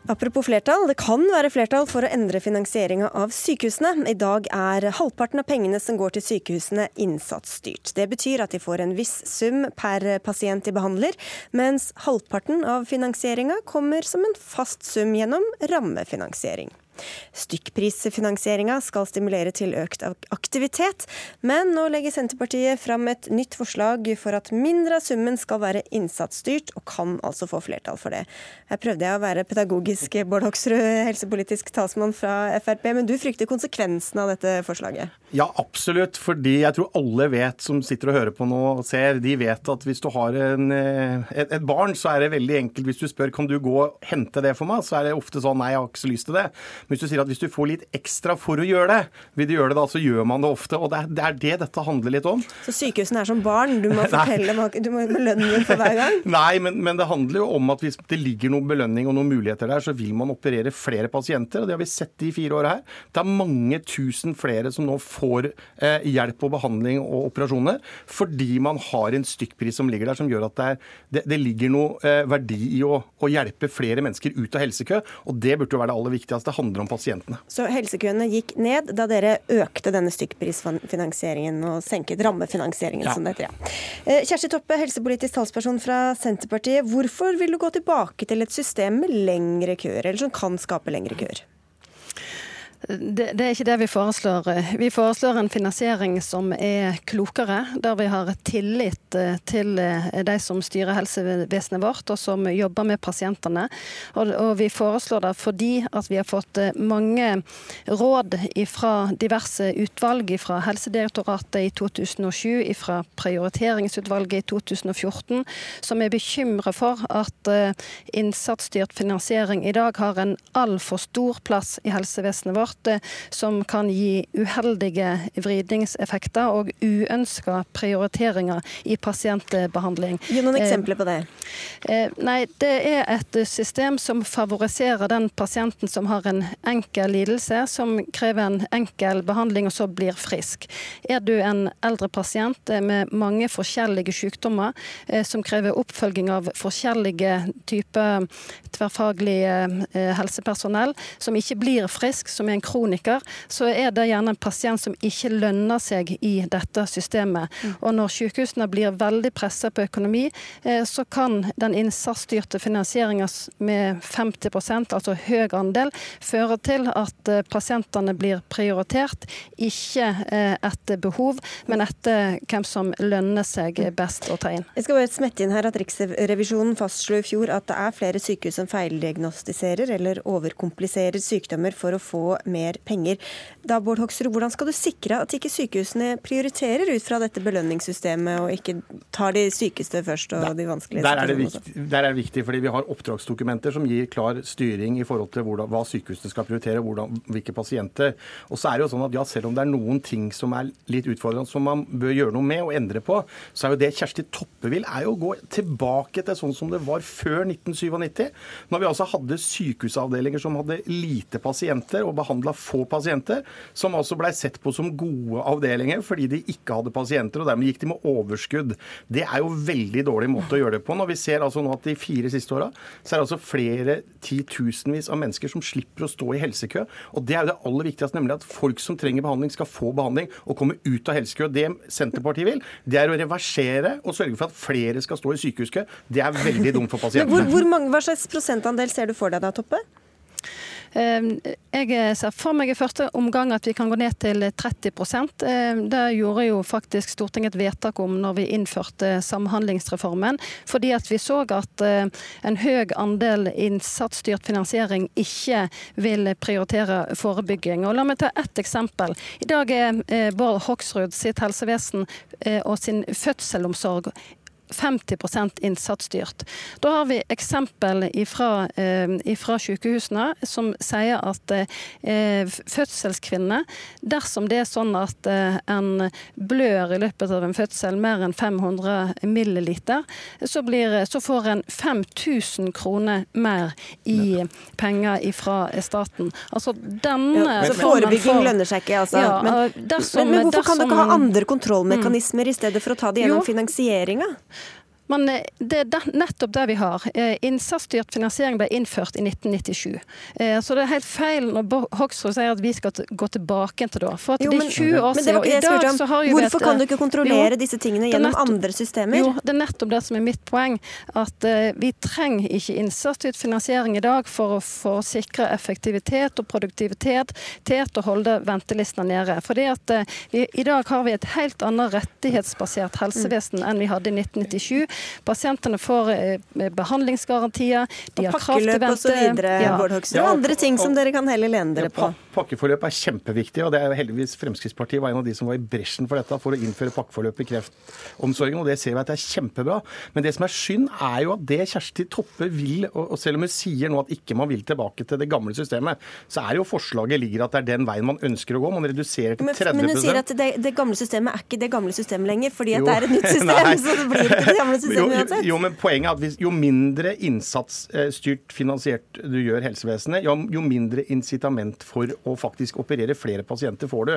[0.10, 4.08] Apropos flertall, det kan være flertall for å endre finansieringa av sykehusene.
[4.10, 7.92] I dag er halvparten av pengene som går til sykehusene innsatsstyrt.
[7.94, 11.14] Det betyr at de får en viss sum per pasient de behandler,
[11.54, 16.74] mens halvparten av finansieringa kommer som en fast sum gjennom rammefinansiering.
[17.36, 21.06] Stykkprisfinansieringa skal stimulere til økt aktivitet,
[21.46, 25.86] men nå legger Senterpartiet fram et nytt forslag for at mindre av summen skal være
[25.96, 28.26] innsatsstyrt, og kan altså få flertall for det.
[28.72, 33.50] Her prøvde jeg å være pedagogisk, Bård Hoksrud, helsepolitisk talsmann fra Frp, men du frykter
[33.50, 35.19] konsekvensen av dette forslaget?
[35.36, 36.18] Ja, absolutt.
[36.20, 39.72] Fordi jeg tror alle vet, som sitter og hører på nå og ser, de vet
[39.74, 42.88] at hvis du har en, eh, et, et, barn, så er det veldig enkelt.
[42.90, 45.42] Hvis du spør kan du gå og hente det for meg, så er det ofte
[45.44, 46.46] sånn nei, jeg har ikke så lyst til det.
[46.88, 49.50] Men hvis du sier at hvis du får litt ekstra for å gjøre det, vil
[49.50, 50.80] du gjøre det da, så gjør man det ofte.
[50.80, 52.44] Og det er det, er det dette handler litt om.
[52.66, 53.78] Så sykehusene er som barn?
[53.84, 56.20] Du må fortelle, du må belønne for hver gang?
[56.40, 59.30] nei, men, men, det handler jo om at hvis det ligger noe belønning og noen
[59.30, 61.62] muligheter der, så vil man operere flere pasienter.
[61.62, 62.84] Og det har vi sett de fire åra her.
[63.14, 67.80] Det er mange tusen flere som nå får får eh, hjelp og behandling og operasjoner,
[68.10, 70.80] fordi man har en stykkpris som ligger der som gjør at det, er,
[71.18, 75.02] det, det ligger noe eh, verdi i å, å, hjelpe flere mennesker ut av helsekø.
[75.30, 76.50] Og det burde jo være det aller viktigste.
[76.50, 77.42] Det handler om pasientene.
[77.52, 83.16] Så helsekøene gikk ned da dere økte denne stykkprisfinansieringen og senket rammefinansieringen, ja.
[83.16, 83.50] som det heter.
[83.50, 83.76] Ja.
[84.06, 86.88] Eh, Kjersti Toppe, helsepolitisk talsperson fra Senterpartiet.
[86.90, 90.94] Hvorfor vil du gå tilbake til et system med lengre køer, eller som kan skape
[90.94, 91.46] lengre køer?
[92.88, 94.46] Det, det, er ikke det vi foreslår.
[94.80, 100.38] Vi foreslår en finansiering som er klokere, der vi har tillit eh, til eh, de
[100.40, 103.66] som styrer helsevesenet vårt, og som jobber med pasientene.
[104.16, 105.72] Og, og vi foreslår det fordi
[106.08, 107.42] vi har fått eh, mange
[107.92, 108.40] råd
[108.72, 115.44] fra diverse utvalg, fra Helsedirektoratet i 2007, fra Prioriteringsutvalget i 2014,
[115.84, 117.52] som er bekymra for at
[118.16, 123.90] innsatsstyrt finansiering i dag har en altfor stor plass i helsevesenet vårt vårt som kan
[123.90, 130.20] gi uheldige vridningseffekter og uønska prioriteringer i pasientbehandling.
[130.28, 131.26] Gi noen eksempler på det.
[131.88, 137.12] Eh, eh, nei, Det er et system som favoriserer den pasienten som har en enkel
[137.12, 140.68] lidelse, som krever en enkel behandling og så blir frisk.
[141.10, 144.74] Er du en eldre pasient med mange forskjellige sykdommer
[145.24, 148.28] som krever oppfølging av forskjellige typer
[148.72, 149.40] tverrfaglig
[149.94, 154.82] helsepersonell, som ikke blir frisk, som er en kroniker, så er det gjerne en pasient
[154.82, 157.52] som ikke lønner seg i dette systemet.
[157.64, 157.76] Mm.
[157.80, 160.28] Og når sykehusene blir veldig pressa på økonomi,
[160.64, 165.92] eh, så kan den innsatsstyrte finansieringa med 50% altså høy andel,
[166.22, 169.26] føre til at eh, pasientene blir prioritert,
[169.58, 173.96] ikke eh, etter behov, men etter hvem som lønner seg mm.
[173.98, 174.66] best å ta inn.
[174.76, 178.22] Jeg skal bare smette inn her at Riksrevisjonen fastslo i fjor at det er flere
[178.22, 183.20] sykehus som feildiagnostiserer eller overkompliserer sykdommer for å få mer penger.
[183.64, 188.44] Da, Bård Hoksrud, hvordan skal du sikre at ikke sykehusene prioriterer ut fra dette belønningssystemet,
[188.44, 188.80] og ikke
[189.16, 192.62] tar de sykeste først og de vanskelige der er, viktig, der er det viktig, fordi
[192.64, 196.84] vi har oppdragsdokumenter som gir klar styring i forhold til hvordan, hva sykehusene skal prioritere,
[196.84, 198.16] hvordan, hvilke pasienter.
[198.50, 200.56] Og så er det jo sånn at ja, Selv om det er noen ting som
[200.58, 203.20] er litt utfordrende, som man bør gjøre noe med og endre på,
[203.54, 206.72] så er jo det Kjersti Toppe vil, er jo å gå tilbake til sånn som
[206.74, 208.32] det var før 1997.
[208.74, 213.96] Når vi altså hadde sykehusavdelinger som hadde lite pasienter og behandla behandla få pasienter, som
[213.96, 217.82] altså blei sett på som gode avdelinger fordi de ikke hadde pasienter, og dermed gikk
[217.82, 218.76] de med overskudd.
[219.08, 220.96] Det er jo veldig dårlig måte å gjøre det på.
[220.96, 222.70] Når vi ser altså nå at de fire siste åra
[223.04, 226.86] så er det altså flere titusenvis av mennesker som slipper å stå i helsekø.
[227.16, 229.94] Og det er jo det aller viktigste, nemlig at folk som trenger behandling, skal få
[229.96, 231.50] behandling og komme ut av helsekø.
[231.52, 235.42] Det Senterpartiet vil, det er å reversere og sørge for at flere skal stå i
[235.46, 235.86] sykehuskø.
[236.10, 237.32] Det er veldig dumt for pasientene.
[237.34, 239.82] Hvor, hvor mange, hva slags prosentandel ser du for deg da, Toppe?
[240.98, 241.38] Ehm,
[241.70, 245.84] jeg ser for meg i første omgang at vi kan gå ned til 30% ehm,
[245.92, 251.18] Det gjorde jo faktisk Stortinget et vedtak om når vi innførte Samhandlingsreformen, fordi at vi
[251.22, 252.08] så at eh,
[252.46, 257.86] en høy andel innsatsstyrt finansiering ikke vil prioritere forebygging.
[257.88, 259.16] Og La meg ta ett eksempel.
[259.42, 262.06] I dag er eh, Bård Hoksrud sitt helsevesen
[262.42, 264.12] eh, og sin fødselsomsorg
[264.70, 266.44] 50% innsatsstyrt.
[266.80, 273.66] Da har vi eksempel fra eh, sykehusene som sier at eh, fødselskvinner,
[274.02, 278.34] dersom det er sånn at eh, en blør i løpet av en fødsel mer enn
[278.34, 280.06] 500 milliliter,
[280.42, 284.46] så, blir, så får en 5000 kroner mer i
[284.80, 286.32] penger fra staten.
[286.56, 289.22] Altså denne ja, men, forebygging lønner seg ikke, altså?
[289.24, 292.52] Ja, men, dersom, men, men, hvorfor dersom, kan dere ha andre kontrollmekanismer mm.
[292.52, 294.30] i stedet for å ta det gjennom finansieringa?
[295.10, 297.04] Men eh, det er nettopp det vi har.
[297.14, 299.98] Eh, innsatsstyrt finansiering ble innført i 1997.
[300.36, 304.06] Eh, så det er helt feil når Hoksrud sier at vi skal gå tilbake til
[304.06, 304.14] da.
[304.22, 305.40] For at jo, men, det er 20 år siden.
[305.40, 308.36] Og i dag så har jo Hvorfor kan du ikke kontrollere jo, disse tingene gjennom
[308.36, 309.22] nettopp, andre systemer?
[309.24, 310.78] Jo, det er nettopp det som er mitt poeng.
[311.18, 311.48] At
[311.80, 317.34] vi trenger ikke innsatsstyrt finansiering i dag for for å sikre effektivitet og produktivitet
[317.68, 319.40] til å holde ventelistene nede.
[319.46, 319.94] Fordi at
[320.32, 324.99] vi, I dag har vi et helt annet rettighetsbasert helsevesen enn vi hadde i 1997.
[325.28, 328.80] Pasientene får eh, behandlingsgarantier, de har krav til vente.
[328.86, 329.64] Pakkeløp osv.
[329.66, 329.76] Ja.
[329.80, 330.20] Bård Hoksrud.
[330.20, 332.12] Ja, andre ting som dere kan heller lene dere på.
[332.36, 335.64] Pakkeforløp er kjempeviktig, og det er heldigvis Fremskrittspartiet var en av de som var i
[335.64, 339.18] bresjen for dette, for å innføre pakkeforløp i kreftomsorgen, og det ser vi at det
[339.18, 339.80] er kjempebra.
[340.16, 343.46] Men det som er synd, er jo at det Kjersti Toppe vil, og selv om
[343.46, 346.68] hun sier nå at ikke man vil tilbake til det gamle systemet, så er jo
[346.68, 348.72] forslaget ligger at det er den veien man ønsker å gå.
[348.78, 351.72] Man reduserer til 30 Men hun sier at det, det, gamle systemet er ikke det
[351.74, 353.72] gamle systemet lenger, fordi at det er et nytt system.
[353.84, 355.44] så det blir ikke det gamle systemet uansett.
[355.44, 360.36] Jo, jo, men poenget er at hvis, jo mindre innsatsstyrt finansiert du gjør helsevesenet, jo,
[360.52, 364.16] jo mindre incitament for å faktisk operere flere pasienter får du.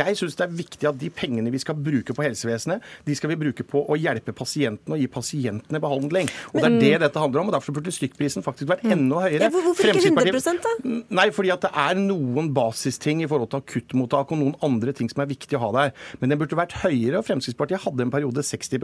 [0.00, 3.32] Jeg syns det er viktig at de pengene vi skal bruke på helsevesenet, de skal
[3.32, 6.30] vi bruke på å hjelpe pasientene og gi pasientene behandling.
[6.52, 7.50] Og Det er det dette handler om.
[7.50, 9.48] og Derfor burde stykkprisen faktisk vært enda høyere.
[9.48, 10.74] Ja, hvorfor ikke 100 da?
[11.14, 15.10] Nei, fordi at det er noen basisting i forhold til akuttmottak og noen andre ting
[15.12, 15.94] som er viktig å ha der.
[16.20, 17.20] Men den burde vært høyere.
[17.20, 18.74] og Fremskrittspartiet hadde en periode 60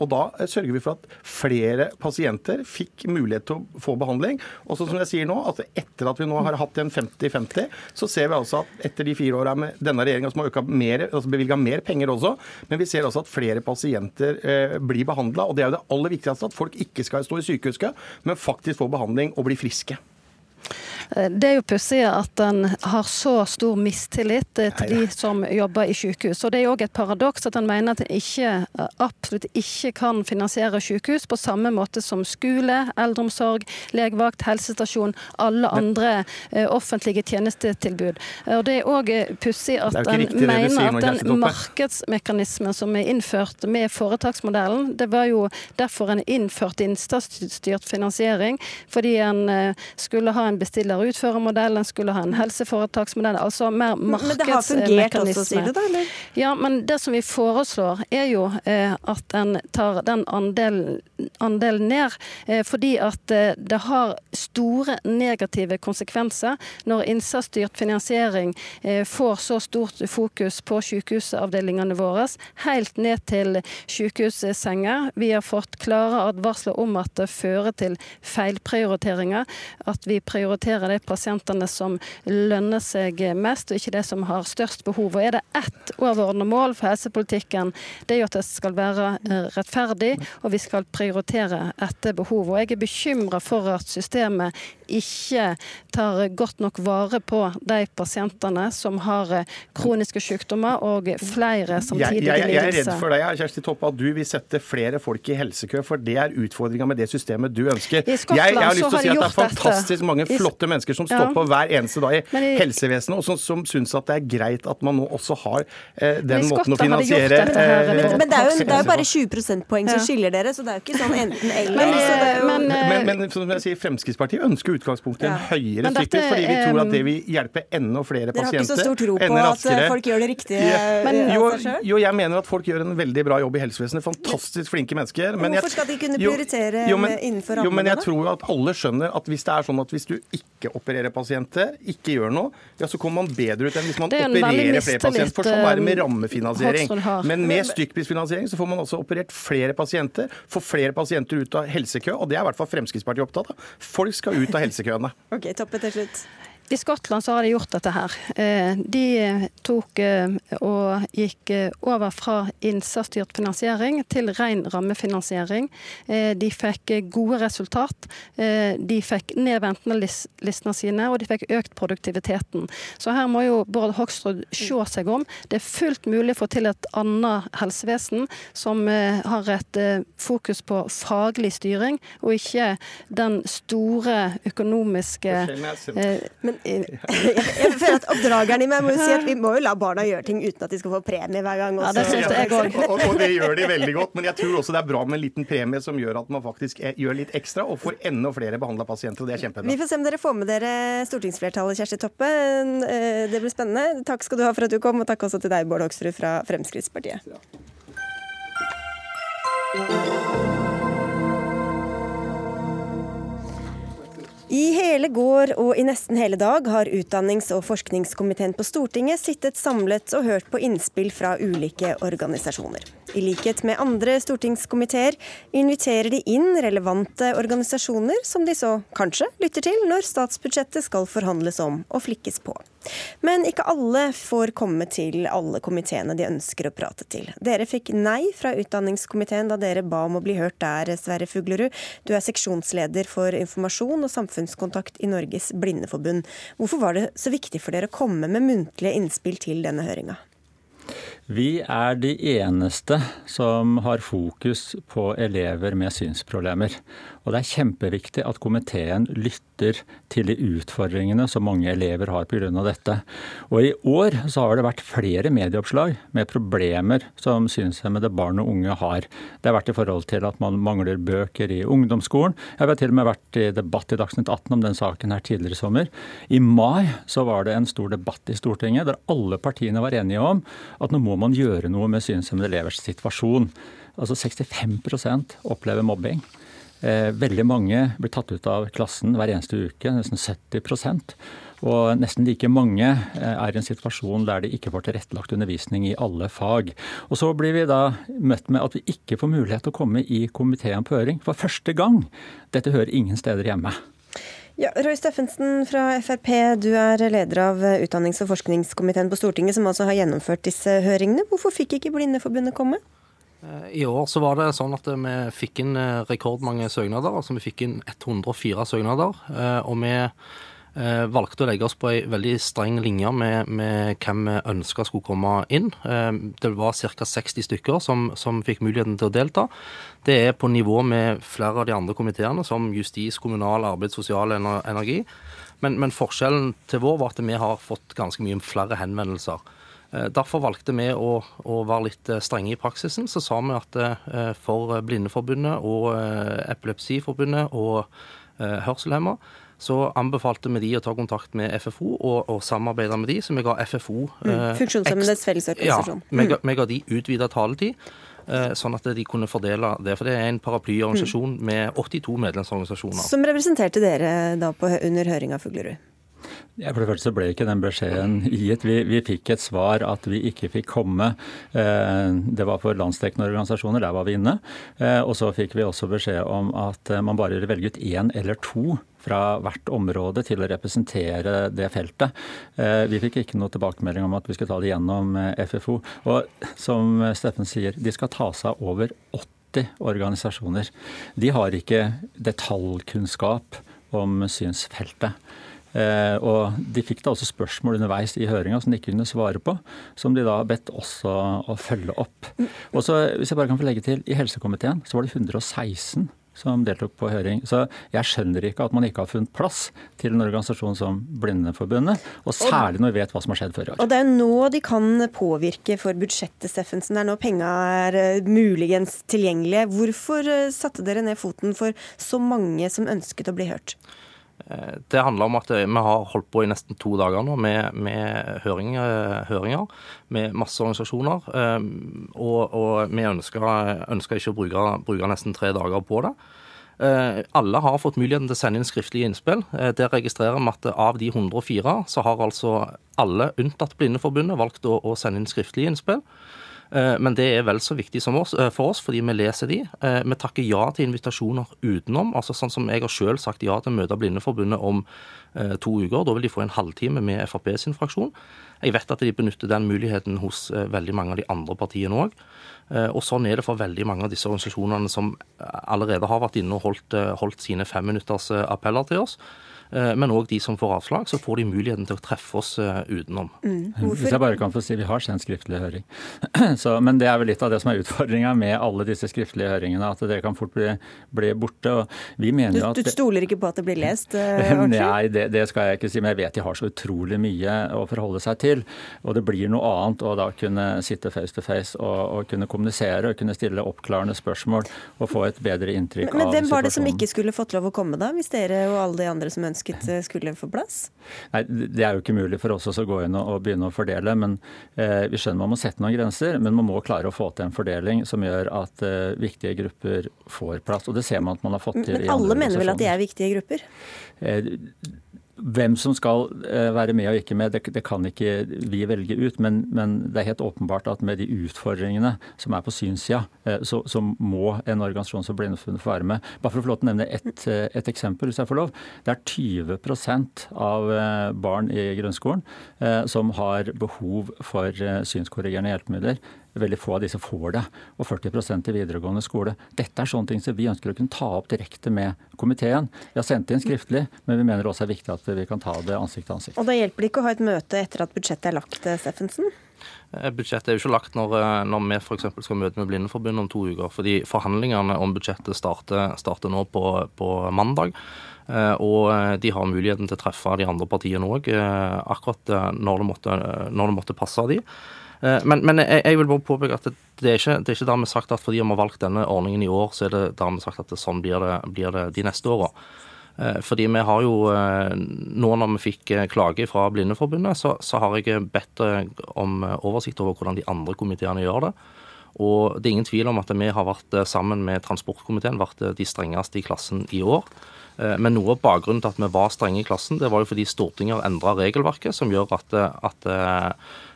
[0.00, 4.40] og da eh, sørger vi for at flere pasienter fikk mulighet til å få behandling.
[4.66, 8.10] Og som jeg sier nå, at etter at vi nå har hatt en 50-50, så
[8.10, 11.32] ser vi altså at etter de fire åra med denne regjeringa som har mer, altså
[11.32, 12.34] bevilga mer penger også,
[12.70, 15.48] men vi ser også at flere pasienter eh, blir behandla.
[15.48, 17.92] Og det er jo det aller viktigste, at folk ikke skal stå i sykehuskø,
[18.28, 19.98] men faktisk få behandling og bli friske.
[21.16, 25.42] Eh, det er jo pussig at en har så stor mistillit eh, til de som
[25.44, 26.44] jobber i sykehus.
[26.44, 29.46] Og det er jo òg et paradoks at en mener at en ikke, eh, absolutt
[29.58, 36.24] ikke kan finansiere sykehus på samme måte som skole, eldreomsorg, legevakt, helsestasjon, alle andre
[36.70, 38.18] offentlige tjenestetilbud.
[38.56, 39.10] Og det er òg
[39.42, 45.46] pussig at en mener at den markedsmekanismen som er innført med foretaksmodellen, det var jo
[45.78, 48.58] derfor en innførte innsatsstyrt finansiering,
[48.90, 53.38] fordi en skulle ha en bestiller eller utførermodell, en skulle ha en helseforetaksmodell.
[53.40, 54.28] Altså mer markedsmekanisme.
[54.28, 55.84] Men det har fungert også, sier du da?
[55.88, 56.14] eller?
[56.38, 61.00] Ja, men det som vi foreslår, er jo eh, at en tar den andelen,
[61.40, 62.16] andel ned.
[62.46, 66.56] Eh, fordi at eh, det har store negative konsekvenser
[66.88, 72.26] når innsatsstyrt finansiering eh, får så stort fokus på sykehusavdelingene våre,
[72.64, 73.60] helt ned til
[73.90, 75.10] sykehussenger.
[75.14, 79.46] Vi har fått klare advarsler om at det fører til feilprioriteringer.
[79.90, 84.84] At vi prioriterer de pasientene som lønner seg mest, og ikke de som har størst
[84.84, 85.16] behov.
[85.16, 87.72] Og Er det ett overordnet mål for helsepolitikken,
[88.06, 92.50] det er jo at det skal være eh, rettferdig, og vi skal prioritere etter behov.
[92.50, 94.56] Og Jeg er bekymra for at systemet
[94.90, 95.54] ikke
[95.94, 102.20] tar godt nok vare på de pasientene som har eh, kroniske sykdommer og flere samtidige
[102.20, 102.30] lidelser.
[102.30, 105.30] Jeg, jeg, jeg, er redd for deg, Kjersti Toppe, at du vil sette flere folk
[105.30, 108.04] i helsekø, for det er utfordringa med det systemet du ønsker.
[108.06, 110.69] I Skottland jeg, jeg har lyst til å si at det er fantastisk mange flotte
[110.70, 111.32] mennesker som står ja.
[111.36, 114.68] på hver eneste dag i, i helsevesenet, og som, som syns at det er greit
[114.70, 118.48] at man nå også har eh, den måten å finansiere eh, men, men, det er
[118.48, 121.00] jo, det er jo bare 20 prosentpoeng som skiller dere, så det er jo ikke
[121.00, 121.78] sånn enten-eller.
[121.80, 126.58] Men, men, men, men, som jeg sier, Fremskrittspartiet ønsker utgangspunktet en høyere stykkpris, fordi vi
[126.64, 128.40] tror at det vil hjelpe enda flere pasienter.
[128.40, 130.80] Dere har ikke så stor tro på at folk gjør det riktige ja.
[131.06, 131.50] men, jo,
[131.86, 134.04] jo, jeg mener at folk gjør en veldig bra jobb i helsevesenet.
[134.04, 135.38] Fantastisk flinke mennesker.
[135.40, 137.70] Men Hvorfor skal de kunne prioritere jo, men, innenfor rammene?
[137.70, 140.16] Jo, men jeg tror at alle skjønner at hvis det er sånn at hvis du
[140.36, 142.50] ikke opererer pasienter, ikke gjør noe,
[142.80, 145.34] ja, så kommer man bedre ut enn hvis man opererer flere pasienter.
[145.36, 146.92] For sånn er det med rammefinansiering.
[147.30, 151.70] Men med stykkprisfinansiering så får man også operert flere pasienter, får flere pasienter ut av
[151.70, 153.72] helsekø, og det er i hvert fall Fremskrittspartiet opptatt av.
[153.80, 155.14] Folk skal ut av helsekøene.
[155.32, 156.24] Ok, Toppe til slutt.
[156.72, 158.12] I Skottland så har de gjort dette her.
[158.38, 159.06] Eh, de
[159.66, 165.66] tok eh, og gikk eh, over fra innsatsstyrt finansiering til ren rammefinansiering.
[166.06, 168.06] De fikk gode resultat.
[168.36, 172.68] De fikk ned ventelistene sine, og de fikk økt produktiviteten.
[173.02, 175.24] Så her må jo Bård Hoksrud se seg om.
[175.50, 179.80] Det er fullt mulig å få til et annet helsevesen som har et
[180.20, 182.74] fokus på faglig styring, og ikke
[183.08, 185.36] den store økonomiske
[186.46, 189.72] Men jeg føler at Oppdrageren i meg må jo si at vi må jo la
[189.78, 191.72] barna gjøre ting uten at de skal få premie hver gang.
[191.80, 191.88] Også.
[191.88, 192.80] Ja, det synes jeg også.
[192.86, 194.12] og, og, det gjør de veldig godt.
[194.18, 196.42] Men jeg tror også det er bra med en liten premie som gjør at man
[196.44, 199.20] faktisk er, gjør litt ekstra og får enda flere behandla pasienter.
[199.24, 199.68] og Det er kjempebra.
[199.70, 200.72] Vi får se om dere får med dere
[201.08, 202.28] stortingsflertallet, Kjersti Toppe.
[202.28, 203.84] Eh, det blir spennende.
[204.08, 206.14] Takk skal du ha for at du kom, og takk også til deg, Bård Hoksrud
[206.16, 207.20] fra Fremskrittspartiet.
[207.30, 207.38] Ja.
[214.50, 219.54] I hele går og i nesten hele dag har utdannings- og forskningskomiteen på Stortinget sittet
[219.54, 222.82] samlet og hørt på innspill fra ulike organisasjoner.
[223.14, 225.14] I likhet med andre stortingskomiteer
[225.54, 231.62] inviterer de inn relevante organisasjoner som de så kanskje lytter til når statsbudsjettet skal forhandles
[231.62, 232.58] om og flikkes på.
[233.26, 237.28] Men ikke alle får komme til alle komiteene de ønsker å prate til.
[237.44, 241.74] Dere fikk nei fra utdanningskomiteen da dere ba om å bli hørt der, Sverre Fuglerud.
[242.08, 246.28] Du er seksjonsleder for informasjon og samfunnskontakt i Norges Blindeforbund.
[246.56, 250.18] Hvorfor var det så viktig for dere å komme med muntlige innspill til denne høringa?
[251.30, 252.96] Vi er de eneste
[253.30, 256.74] som har fokus på elever med synsproblemer.
[257.24, 262.48] Og det er kjempeviktig at komiteen lytter til de utfordringene som mange elever har pga.
[262.64, 262.94] dette.
[263.52, 268.48] Og i år så har det vært flere medieoppslag med problemer som synshemmede barn og
[268.48, 269.04] unge har.
[269.40, 272.34] Det har vært i forhold til at man mangler bøker i ungdomsskolen.
[272.58, 275.20] Jeg har til og med vært i debatt i Dagsnytt 18 om den saken her
[275.20, 275.92] tidligere i sommer.
[276.30, 280.24] I mai så var det en stor debatt i Stortinget der alle partiene var enige
[280.24, 280.40] om
[280.80, 283.50] at nå må man gjøre noe med synshemmede elevers situasjon.
[284.00, 286.22] Altså 65% opplever mobbing.
[286.80, 290.62] Eh, veldig mange blir tatt ut av klassen hver eneste uke, nesten 70
[291.60, 295.84] og nesten like mange eh, er i en situasjon der de ikke får tilrettelagt undervisning
[295.90, 296.72] i alle fag.
[297.10, 297.82] Og så blir vi da
[298.16, 301.36] møtt med at vi ikke får mulighet til å komme i komiteen på høring for
[301.36, 302.06] første gang.
[302.56, 303.74] Dette hører ingen steder hjemme.
[304.60, 309.68] Ja, Roy Steffensen fra Frp, du er leder av utdannings- og forskningskomiteen på Stortinget, som
[309.68, 311.24] altså har gjennomført disse høringene.
[311.28, 312.80] Hvorfor fikk ikke Blindeforbundet komme?
[313.42, 317.16] Eh, I år så var det sånn at vi fikk inn eh, rekordmange søknader.
[317.16, 319.20] altså Vi fikk inn 104 søknader.
[319.32, 319.96] Eh, og vi
[321.10, 325.02] valgte å legge oss på ei veldig streng linje med, med hvem vi ønska skulle
[325.02, 325.66] komme inn.
[325.82, 327.08] Det var ca.
[327.10, 329.48] 60 stykker som, som, fikk muligheten til å delta.
[330.06, 334.36] Det er på nivå med flere av de andre komiteene, som justis, kommunal, arbeids, sosial
[334.38, 335.00] energi.
[335.58, 339.42] Men, men forskjellen til vår var at vi har fått ganske mye flere henvendelser.
[339.92, 343.08] Eh, derfor valgte vi å, å, være litt eh, strenge i praksisen.
[343.10, 345.92] Så sa vi at eh, for Blindeforbundet og
[346.50, 347.86] Epilepsiforbundet og
[348.40, 349.18] hørselshemma
[349.60, 353.34] så anbefalte vi de å ta kontakt med FFO og, og samarbeide med de, så
[353.36, 356.00] vi ga FFO mm, Funksjonshemmedes Fellesorganisasjon.
[356.00, 356.48] Ja, vi ga, mm.
[356.48, 357.90] vi ga de utvida taletid.
[358.56, 359.98] Sånn at de kunne fordele det.
[359.98, 361.44] For det er en paraplyorganisasjon mm.
[361.50, 363.04] med 82 medlemsorganisasjoner.
[363.04, 365.90] Som representerte dere da på, under høringa, Fuglerud?
[366.60, 368.64] For det første ble ikke den beskjeden gitt.
[368.66, 371.12] Vi, vi, fikk et svar at vi ikke fikk komme.
[371.56, 374.36] Eh, det var for landsdekkende organisasjoner, der var vi inne.
[374.78, 377.80] Eh, og så fikk vi også beskjed om at eh, man bare ville velge ut
[377.80, 382.12] én eller to fra hvert område til å representere det feltet.
[382.92, 385.14] Vi fikk ikke noe tilbakemelding om at vi skulle ta det gjennom
[385.48, 385.78] FFO.
[386.12, 390.68] Og som Steffen sier, de skal ta seg over 80 organisasjoner.
[391.16, 391.80] De har ikke
[392.28, 393.62] detaljkunnskap
[393.96, 395.16] om synsfeltet.
[395.74, 399.42] Eh, og De fikk da også spørsmål underveis i høringa som de ikke kunne svare
[399.42, 399.56] på,
[399.98, 402.32] som de da bedt oss å følge opp.
[402.74, 406.10] Og så, hvis jeg bare kan få legge til, I helsekomiteen så var det 116
[406.40, 407.42] som deltok på høring.
[407.48, 407.64] Så
[407.94, 409.68] jeg skjønner ikke at man ikke har funnet plass
[410.00, 413.70] til en organisasjon som Blindeforbundet, og særlig når vi vet hva som har skjedd før
[413.70, 413.80] i år.
[413.82, 416.96] Og Det er nå de kan påvirke for budsjettet, Steffensen.
[416.96, 417.50] Det er nå penga
[417.86, 419.66] er eh, muligens tilgjengelige.
[419.74, 423.76] Hvorfor eh, satte dere ned foten for så mange som ønsket å bli hørt?
[424.46, 427.74] Eh, det handler om at vi har holdt på i nesten to dager nå med,
[427.74, 429.66] med høringer, høringer,
[430.08, 431.30] med masse organisasjoner.
[431.34, 431.58] Eh,
[432.16, 433.48] og, og vi ønsker,
[433.90, 436.14] ønsker, ikke å bruke, bruke, nesten tre dager på det.
[436.80, 439.44] Eh, alle har fått muligheten til å sende inn skriftlige innspill.
[439.52, 442.54] Der registrerer vi at av de 104 så har altså
[443.00, 446.04] alle unntatt Blindeforbundet valgt å, å sende inn skriftlige innspill.
[446.70, 449.60] Eh, men det er vel så viktig oss, eh, for oss, fordi vi leser de.
[449.82, 452.14] Eh, vi takker ja til invitasjoner utenom.
[452.14, 454.84] altså Sånn som jeg har selv sagt ja til møte Blindeforbundet om
[455.32, 456.04] to uker.
[456.04, 458.10] Da vil de få en halvtime med Frp sin fraksjon.
[458.64, 462.10] Jeg vet at de benytter den muligheten hos veldig mange av de andre partiene òg.
[462.90, 466.56] Og sånn er det for veldig mange av disse organisasjonene som allerede har vært inne
[466.56, 466.90] og holdt,
[467.20, 469.18] holdt sine femminutters appeller til oss.
[469.70, 472.56] Eh, men òg de som får avslag, så får de muligheten til å treffe oss
[472.62, 473.30] eh, utenom.
[473.44, 473.74] Mm.
[473.78, 475.84] Hvis jeg bare kan få si, Vi har sendt skriftlig høring.
[476.62, 479.50] Så, men det er vel litt av det som er utfordringa med alle disse skriftlige
[479.52, 480.72] høringene, at det kan fort bli,
[481.14, 481.70] bli borte.
[481.82, 482.80] og vi mener du, at...
[482.80, 484.16] Du stoler ikke på at det blir lest
[484.70, 486.02] Nei, det, det, skal jeg ikke si.
[486.02, 488.64] Men jeg vet de har så utrolig mye å forholde seg til.
[489.04, 492.48] Og det blir noe annet å da kunne sitte face to face og, og kunne
[492.50, 494.66] kommunisere og kunne stille oppklarende spørsmål
[494.98, 496.34] og få et bedre inntrykk men, men, av situasjonen.
[496.34, 498.10] Men hvem var det som ikke skulle fått lov å komme, da?
[498.16, 500.90] Hvis dere og alle de andre som ønsker ønsket skulle få plass?
[501.32, 504.14] Nei, Det er jo ikke mulig for oss å gå inn og begynne å fordele.
[504.16, 504.38] men
[504.76, 507.48] eh, Vi skjønner man må sette noen grenser, men man må klare å få til
[507.48, 510.88] en fordeling som gjør at eh, viktige grupper får plass.
[510.88, 511.98] Og det ser man at man har fått til.
[511.98, 513.64] Men alle mener vel at de er viktige grupper?
[514.20, 514.52] Eh,
[515.40, 519.16] hvem som skal eh, være med og ikke med, det, det kan ikke vi velge
[519.18, 519.40] ut.
[519.42, 523.60] Men, men, det er helt åpenbart at med de utfordringene som er på synssida, eh,
[523.66, 526.28] så, så, må en organisasjon som Blindeforbundet få være med.
[526.42, 528.60] Bare for å få lov til å nevne et, eh, et, eksempel, hvis jeg får
[528.60, 528.74] lov.
[529.06, 530.90] Det er 20% av
[531.42, 532.42] barn i grunnskolen
[533.10, 534.76] som har behov for
[535.08, 536.20] synskorrigerende hjelpemidler.
[536.52, 537.62] Veldig få av disse får det,
[537.96, 539.54] og 40% i videregående skole.
[539.78, 542.88] Dette er sånne ting som vi ønsker å kunne ta opp direkte med komiteen.
[543.12, 545.76] Vi har sendt inn skriftlig, men vi mener også er viktig at vi kan ta
[545.86, 546.58] det ansikt til ansikt.
[546.58, 548.98] Og Da hjelper det ikke å ha et møte etter at budsjettet er lagt, eh,
[548.98, 549.52] Steffensen?
[550.12, 552.42] Eh, budsjettet er jo ikke lagt når, eh, når vi f.eks.
[552.42, 553.88] skal møte med Blindeforbundet om to uker.
[553.88, 557.94] fordi Forhandlingene om budsjettet starter, starter nå på, på, mandag.
[558.50, 563.36] Og de har muligheten til å treffe de andre partiene òg, akkurat når det, måtte,
[563.70, 564.58] når det måtte passe de.
[565.20, 567.78] Eh, men, men jeg, jeg, vil bare påpeke at det, det, er ikke, det er
[567.78, 570.24] ikke dermed sagt at fordi vi har valgt denne ordningen i år, så er det
[570.40, 572.70] dermed sagt at det, sånn blir det, blir det de neste åra.
[573.36, 578.00] Eh, fordi vi har jo, eh, Nå når vi fikk klage fra Blindeforbundet, så, så
[578.02, 578.84] har jeg bedt
[579.36, 581.74] om oversikt over hvordan de andre komiteene gjør det.
[582.40, 586.06] Og det er ingen tvil om at vi har vært sammen med transportkomiteen vært de
[586.06, 587.42] strengeste i klassen i år.
[588.22, 590.64] Men noe av bakgrunnen til at vi var strenge i klassen, det var jo fordi
[590.64, 593.26] Stortinget har endra regelverket, som gjør at, at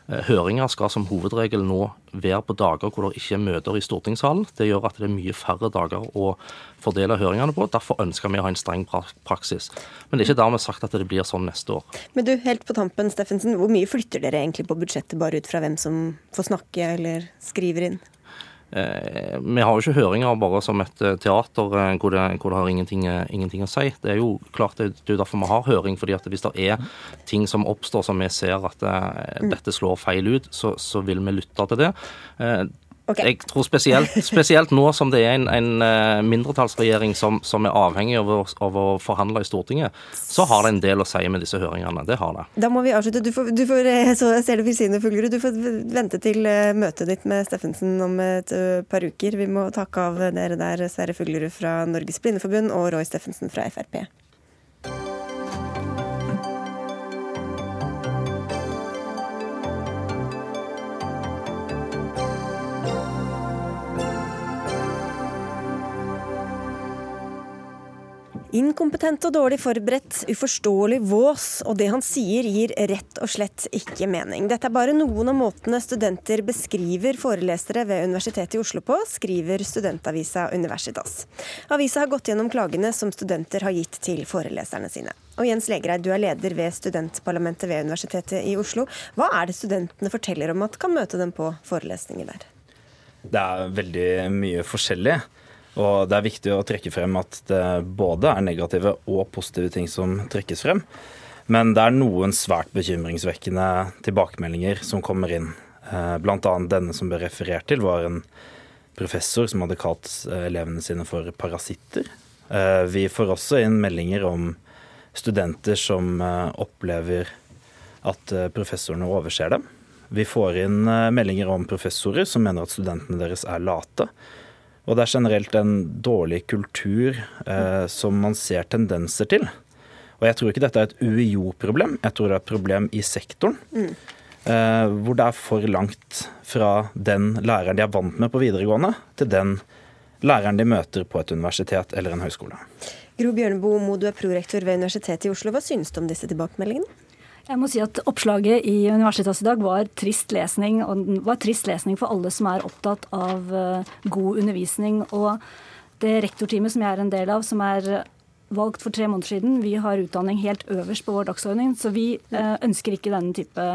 [0.08, 4.44] høringer skal som hovedregel nå være på dager hvor det ikke er møter i stortingssalen.
[4.58, 6.34] Det gjør at det er mye færre dager å
[6.84, 7.66] fordele høringene på.
[7.72, 8.84] Derfor ønsker vi å ha en streng
[9.24, 9.70] praksis.
[10.10, 12.00] Men det er ikke dermed sagt at det blir sånn neste år.
[12.16, 15.48] Men du, helt på tampen, Steffensen, hvor mye flytter dere egentlig på budsjettet, bare ut
[15.48, 16.02] fra hvem som
[16.36, 18.02] får snakke eller skriver inn?
[18.70, 22.50] Eh, vi har jo ikke høringer bare som et eh, teater eh, hvor det, hvor
[22.50, 23.90] det har ingenting, ingenting, å si.
[24.02, 25.98] Det er jo klart det, det er derfor vi har høring.
[26.00, 26.82] fordi at Hvis det er
[27.28, 29.52] ting som oppstår som vi ser at mm.
[29.52, 31.92] dette slår feil ut, så, så vil vi lytte til det.
[33.04, 33.34] Okay.
[33.34, 37.76] Jeg tror spesielt, spesielt, nå som det er en, en eh, mindretallsregjering som, som, er
[37.76, 41.20] avhengig av å, av å, forhandle i Stortinget, så har det en del å si
[41.28, 42.06] med disse høringene.
[42.08, 42.46] Det har det.
[42.64, 43.20] Da må vi avslutte.
[43.20, 45.60] Du får, du får eh, så ser det Filsine Fuglerud, du får
[45.92, 48.56] vente til eh, møtet ditt med Steffensen om et
[48.88, 49.36] par uker.
[49.36, 53.68] Vi må takke av dere der, Sverre Fuglerud fra Norges Blindeforbund og Roy Steffensen fra
[53.74, 54.06] Frp.
[68.54, 74.06] Inkompetent og dårlig forberedt, uforståelig vås, og det han sier gir rett og slett ikke
[74.06, 74.46] mening.
[74.46, 79.64] Dette er bare noen av måtene studenter beskriver forelesere ved Universitetet i Oslo på, skriver
[79.66, 81.24] studentavisa Universitas.
[81.74, 85.18] Avisa har gått gjennom klagene som studenter har gitt til foreleserne sine.
[85.34, 88.86] Og Jens Legereid, du er leder ved studentparlamentet ved Universitetet i Oslo.
[89.18, 92.46] Hva er det studentene forteller om at kan møte dem på forelesninger der?
[93.24, 95.24] Det er veldig mye forskjellig.
[95.80, 97.64] Og det er viktig å trekke frem at det
[97.98, 100.84] både er negative og positive ting som trekkes frem.
[101.50, 103.68] Men det er noen svært bekymringsvekkende
[104.06, 105.50] tilbakemeldinger som kommer inn.
[106.24, 106.58] Blant Bl.a.
[106.70, 108.22] denne som ble referert til, var en
[108.96, 112.06] professor som hadde kalt eh, elevene sine for parasitter.
[112.48, 114.52] Eh, vi får også inn meldinger om
[115.14, 116.18] studenter som
[116.58, 117.28] opplever
[118.02, 119.62] at professorene overser dem.
[120.10, 120.80] Vi får inn
[121.14, 124.08] meldinger om professorer som mener at studentene deres er late.
[124.84, 129.46] Og det er generelt en dårlig kultur eh, som man ser tendenser til.
[130.20, 133.00] Og jeg tror ikke dette er et UiO-problem, jeg tror det er et problem i
[133.04, 133.56] sektoren.
[133.72, 133.94] Mm.
[134.44, 138.92] Eh, hvor det er for langt fra den læreren de er vant med på videregående,
[139.16, 139.56] til den
[140.24, 142.60] læreren de møter på et universitet eller en høyskole.
[143.16, 145.52] Gro Bjørneboe Mo, du er prorektor ved Universitetet i Oslo.
[145.54, 147.03] Hva synes du om disse tilbakemeldingene?
[147.44, 151.36] Jeg må si at Oppslaget i Universitetet i dag var trist lesning, og det var
[151.42, 155.02] trist lesning for alle som er opptatt av eh, god undervisning.
[155.12, 155.42] Og
[156.00, 158.06] det rektorteamet som jeg er en del av, som er
[158.54, 161.74] valgt for tre måneder siden, vi har utdanning helt øverst på vår dagsordning.
[161.76, 163.68] så vi eh, ønsker ikke denne type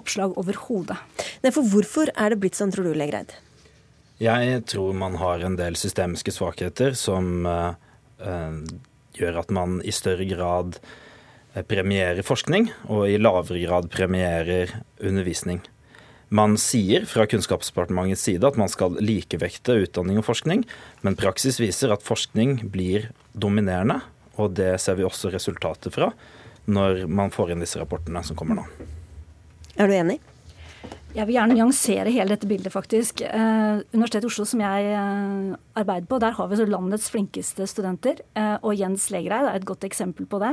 [0.00, 0.96] oppslag overhodet.
[1.52, 3.36] For hvorfor er det blitt sånn, tror du, Legreid?
[4.20, 7.72] Jeg tror man har en del systemiske svakheter som uh,
[9.16, 11.09] gjør at man i større grad Eh,
[11.70, 14.72] premierer forskning, og i lavere grad premierer
[15.02, 15.62] undervisning.
[16.30, 20.62] Man sier fra Kunnskapsdepartementets side at man skal likevekte utdanning og forskning,
[21.02, 23.98] men praksis viser at forskning blir dominerende,
[24.38, 26.12] og det ser vi også resultatet fra
[26.70, 28.66] når man får inn disse rapportene som kommer nå.
[29.74, 30.20] Er du enig?
[31.10, 33.24] Jeg vil gjerne nyansere hele dette bildet, faktisk.
[33.26, 38.20] Eh, Universitetet i Oslo, som jeg eh, arbeider på, der har vi landets flinkeste studenter.
[38.38, 40.52] Eh, og Jens Legreid er et godt eksempel på det.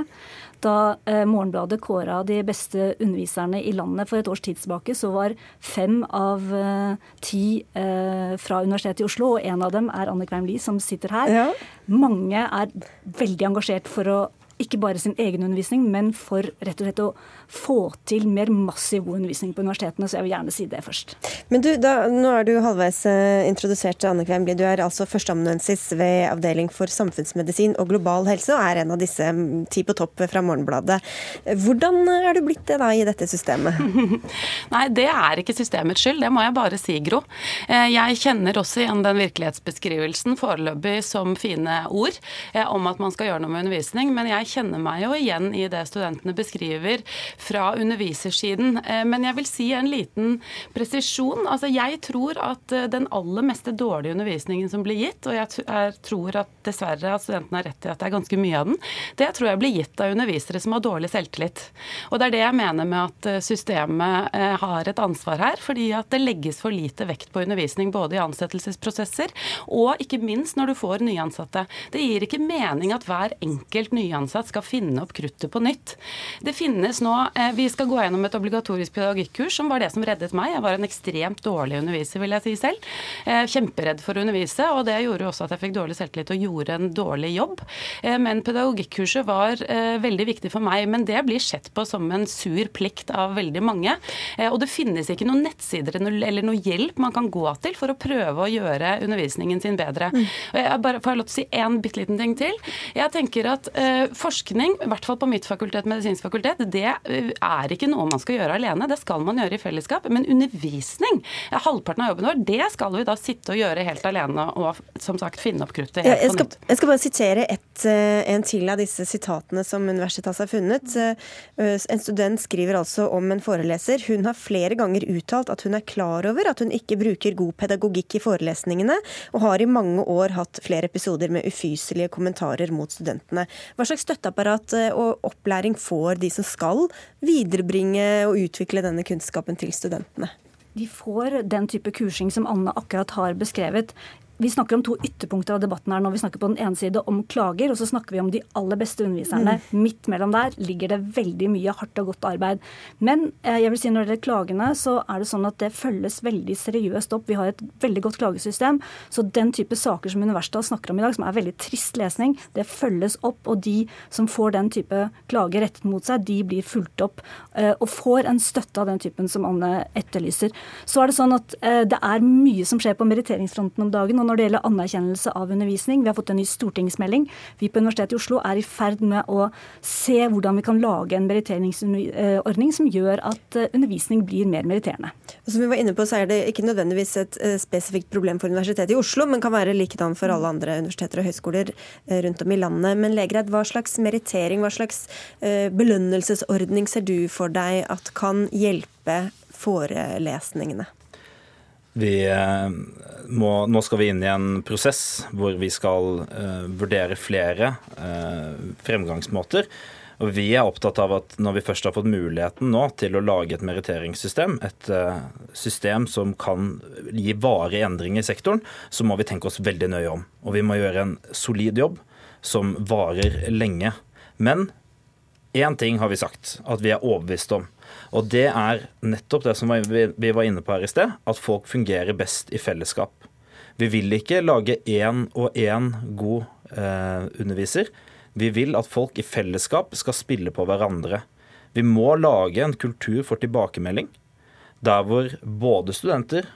[0.66, 5.12] Da eh, Morgenbladet kåra de beste underviserne i landet for et års tid tilbake, så
[5.14, 7.46] var fem av eh, ti
[7.78, 11.14] eh, fra Universitetet i Oslo, og en av dem er Anne Kveim Lie, som sitter
[11.14, 11.36] her.
[11.38, 11.48] Ja.
[11.86, 12.74] Mange er
[13.22, 14.20] veldig engasjert for å
[14.62, 17.12] ikke bare sin egen undervisning, men for rett og slett å
[17.48, 17.78] få
[18.10, 20.10] til mer massiv god undervisning på universitetene.
[20.10, 21.16] Så jeg vil gjerne si det først.
[21.54, 24.56] Men du, da, nå er du halvveis uh, introdusert Anne Kvemli.
[24.58, 29.02] Du er altså førsteamanuensis ved Avdeling for samfunnsmedisin og global helse, og er en av
[29.02, 31.00] disse um, ti på topp fra Morgenbladet.
[31.64, 33.78] Hvordan er du blitt det da i dette systemet?
[34.74, 37.22] Nei, det er ikke systemets skyld, det må jeg bare si, Gro.
[37.70, 42.18] Eh, jeg kjenner også igjen den virkelighetsbeskrivelsen foreløpig som fine ord
[42.54, 45.52] eh, om at man skal gjøre noe med undervisning, men jeg kjenner meg jo igjen
[45.56, 47.04] i det studentene beskriver
[47.42, 48.80] fra undervisersiden.
[48.84, 50.38] Eh, men jeg vil si en liten
[50.76, 51.46] presisjon.
[51.48, 55.94] Altså, jeg tror at eh, den aller meste dårlige undervisningen som blir gitt, og jeg
[56.08, 58.82] tror at dessverre at studentene har rett i at det er ganske mye av den,
[59.20, 61.64] det tror jeg blir gitt av undervisere som har dårlig selvtillit.
[62.12, 65.90] Og det er det jeg mener med at eh, systemet har et ansvar her, fordi
[65.96, 69.34] at det legges for lite vekt på undervisning både i ansettelsesprosesser
[69.68, 71.66] og ikke minst når du får nyansatte.
[71.94, 75.98] Det gir ikke mening at hver enkelt nyansatt skal finne opp kruttet på nytt.
[76.46, 80.06] Det finnes nå Eh, vi skal gå gjennom et obligatorisk pedagogikkurs, som var det som
[80.06, 80.54] reddet meg.
[80.56, 82.88] Jeg var en ekstremt dårlig underviser, vil jeg si selv.
[83.26, 86.46] Eh, kjemperedd for å undervise, og det gjorde også at jeg fikk dårlig selvtillit og
[86.48, 87.64] gjorde en dårlig jobb.
[88.04, 90.86] Eh, men pedagogikkurset var veldig viktig for meg.
[90.90, 93.94] Men det blir sett på som en sur plikt av veldig mange.
[94.48, 97.98] Og det finnes ikke noen nettsider eller noe hjelp man kan gå til for å
[98.00, 100.10] prøve å gjøre undervisningen sin bedre.
[100.14, 102.60] Og Jeg bare får jeg lov til å si én bitte liten ting til.
[102.98, 103.70] Jeg tenker at
[104.28, 108.40] forskning, i hvert fall på mitt fakultet, medisinsk fakultet, det er ikke noe man skal
[108.40, 108.90] gjøre alene.
[108.90, 110.08] Det skal man gjøre i fellesskap.
[110.14, 111.22] Men undervisning,
[111.52, 115.20] halvparten av jobben vår, det skal vi da sitte og gjøre helt alene og som
[115.22, 116.58] sagt finne opp kruttet helt jeg skal, på nytt.
[116.70, 120.96] Jeg skal bare sitere et, eh, en til av disse sitatene som Universitas har funnet.
[120.98, 124.04] Eh, en student skriver altså om en foreleser.
[124.08, 127.56] Hun har flere ganger uttalt at hun er klar over at hun ikke bruker god
[127.64, 128.98] pedagogikk i forelesningene,
[129.34, 133.48] og har i mange år hatt flere episoder med ufyselige kommentarer mot studentene.
[133.78, 136.88] Hva slags støtteapparat eh, og opplæring får de som skal
[137.22, 140.30] viderebringe og utvikle denne kunnskapen til studentene?
[140.78, 143.94] De får den type kursing som Anne akkurat har beskrevet
[144.38, 146.12] vi snakker om to ytterpunkter av debatten her nå.
[146.14, 148.78] Vi snakker på den ene side om klager, og så snakker vi om de aller
[148.80, 149.58] beste underviserne.
[149.58, 149.82] Mm.
[149.84, 152.62] Midt mellom der ligger det veldig mye hardt og godt arbeid.
[153.02, 155.72] Men eh, jeg vil si når det gjelder klagene, så er det sånn at det
[155.74, 157.26] følges veldig seriøst opp.
[157.30, 158.82] Vi har et veldig godt klagesystem.
[159.10, 162.38] Så den type saker som Universitetet snakker om i dag, som er veldig trist lesning,
[162.54, 163.42] det følges opp.
[163.50, 163.78] Og de
[164.14, 167.26] som får den type klager rettet mot seg, de blir fulgt opp
[167.58, 170.54] eh, og får en støtte av den typen som Anne etterlyser.
[170.86, 174.22] Så er det sånn at eh, det er mye som skjer på meritteringsfronten om dagen.
[174.22, 176.04] og når det gjelder anerkjennelse av undervisning.
[176.04, 177.28] Vi har fått en ny stortingsmelding.
[177.60, 179.50] Vi på Universitetet i Oslo er i ferd med å
[179.86, 185.14] se hvordan vi kan lage en meritteringsordning som gjør at eh, undervisning blir mer meritterende.
[185.48, 188.52] Som vi var inne på, så er det ikke nødvendigvis et eh, spesifikt problem for
[188.52, 192.44] Universitetet i Oslo, men kan være likedan for alle andre universiteter og høyskoler eh, rundt
[192.44, 193.00] om i landet.
[193.00, 195.06] Men Legreid, hva slags merittering, hva slags
[195.40, 199.20] belønnelsesordning ser du for deg at kan hjelpe
[199.56, 200.88] forelesningene?
[201.98, 202.70] Vi eh,
[203.28, 208.54] må, nå skal vi inn i en prosess hvor vi skal uh, vurdere flere uh,
[208.86, 209.66] fremgangsmåter.
[210.22, 213.22] Og Vi er opptatt av at når vi først har fått muligheten nå til å
[213.22, 214.90] lage et meritteringssystem, et
[215.54, 216.72] system som kan
[217.14, 220.24] gi varige endringer i sektoren, så må vi tenke oss veldig nøye om.
[220.42, 222.00] Og vi må gjøre en solid jobb
[222.42, 223.94] som varer lenge.
[224.42, 224.72] Men
[225.54, 227.70] én ting har vi sagt at vi er overbevist om.
[228.16, 231.68] Og det er nettopp det som vi var inne på her i sted, at folk
[231.68, 233.12] fungerer best i fellesskap.
[233.78, 237.92] Vi vil ikke lage én og én god eh, underviser.
[238.38, 241.22] Vi vil at folk i fellesskap skal spille på hverandre.
[241.78, 244.08] Vi må lage en kultur for tilbakemelding,
[244.82, 246.48] der hvor både studenter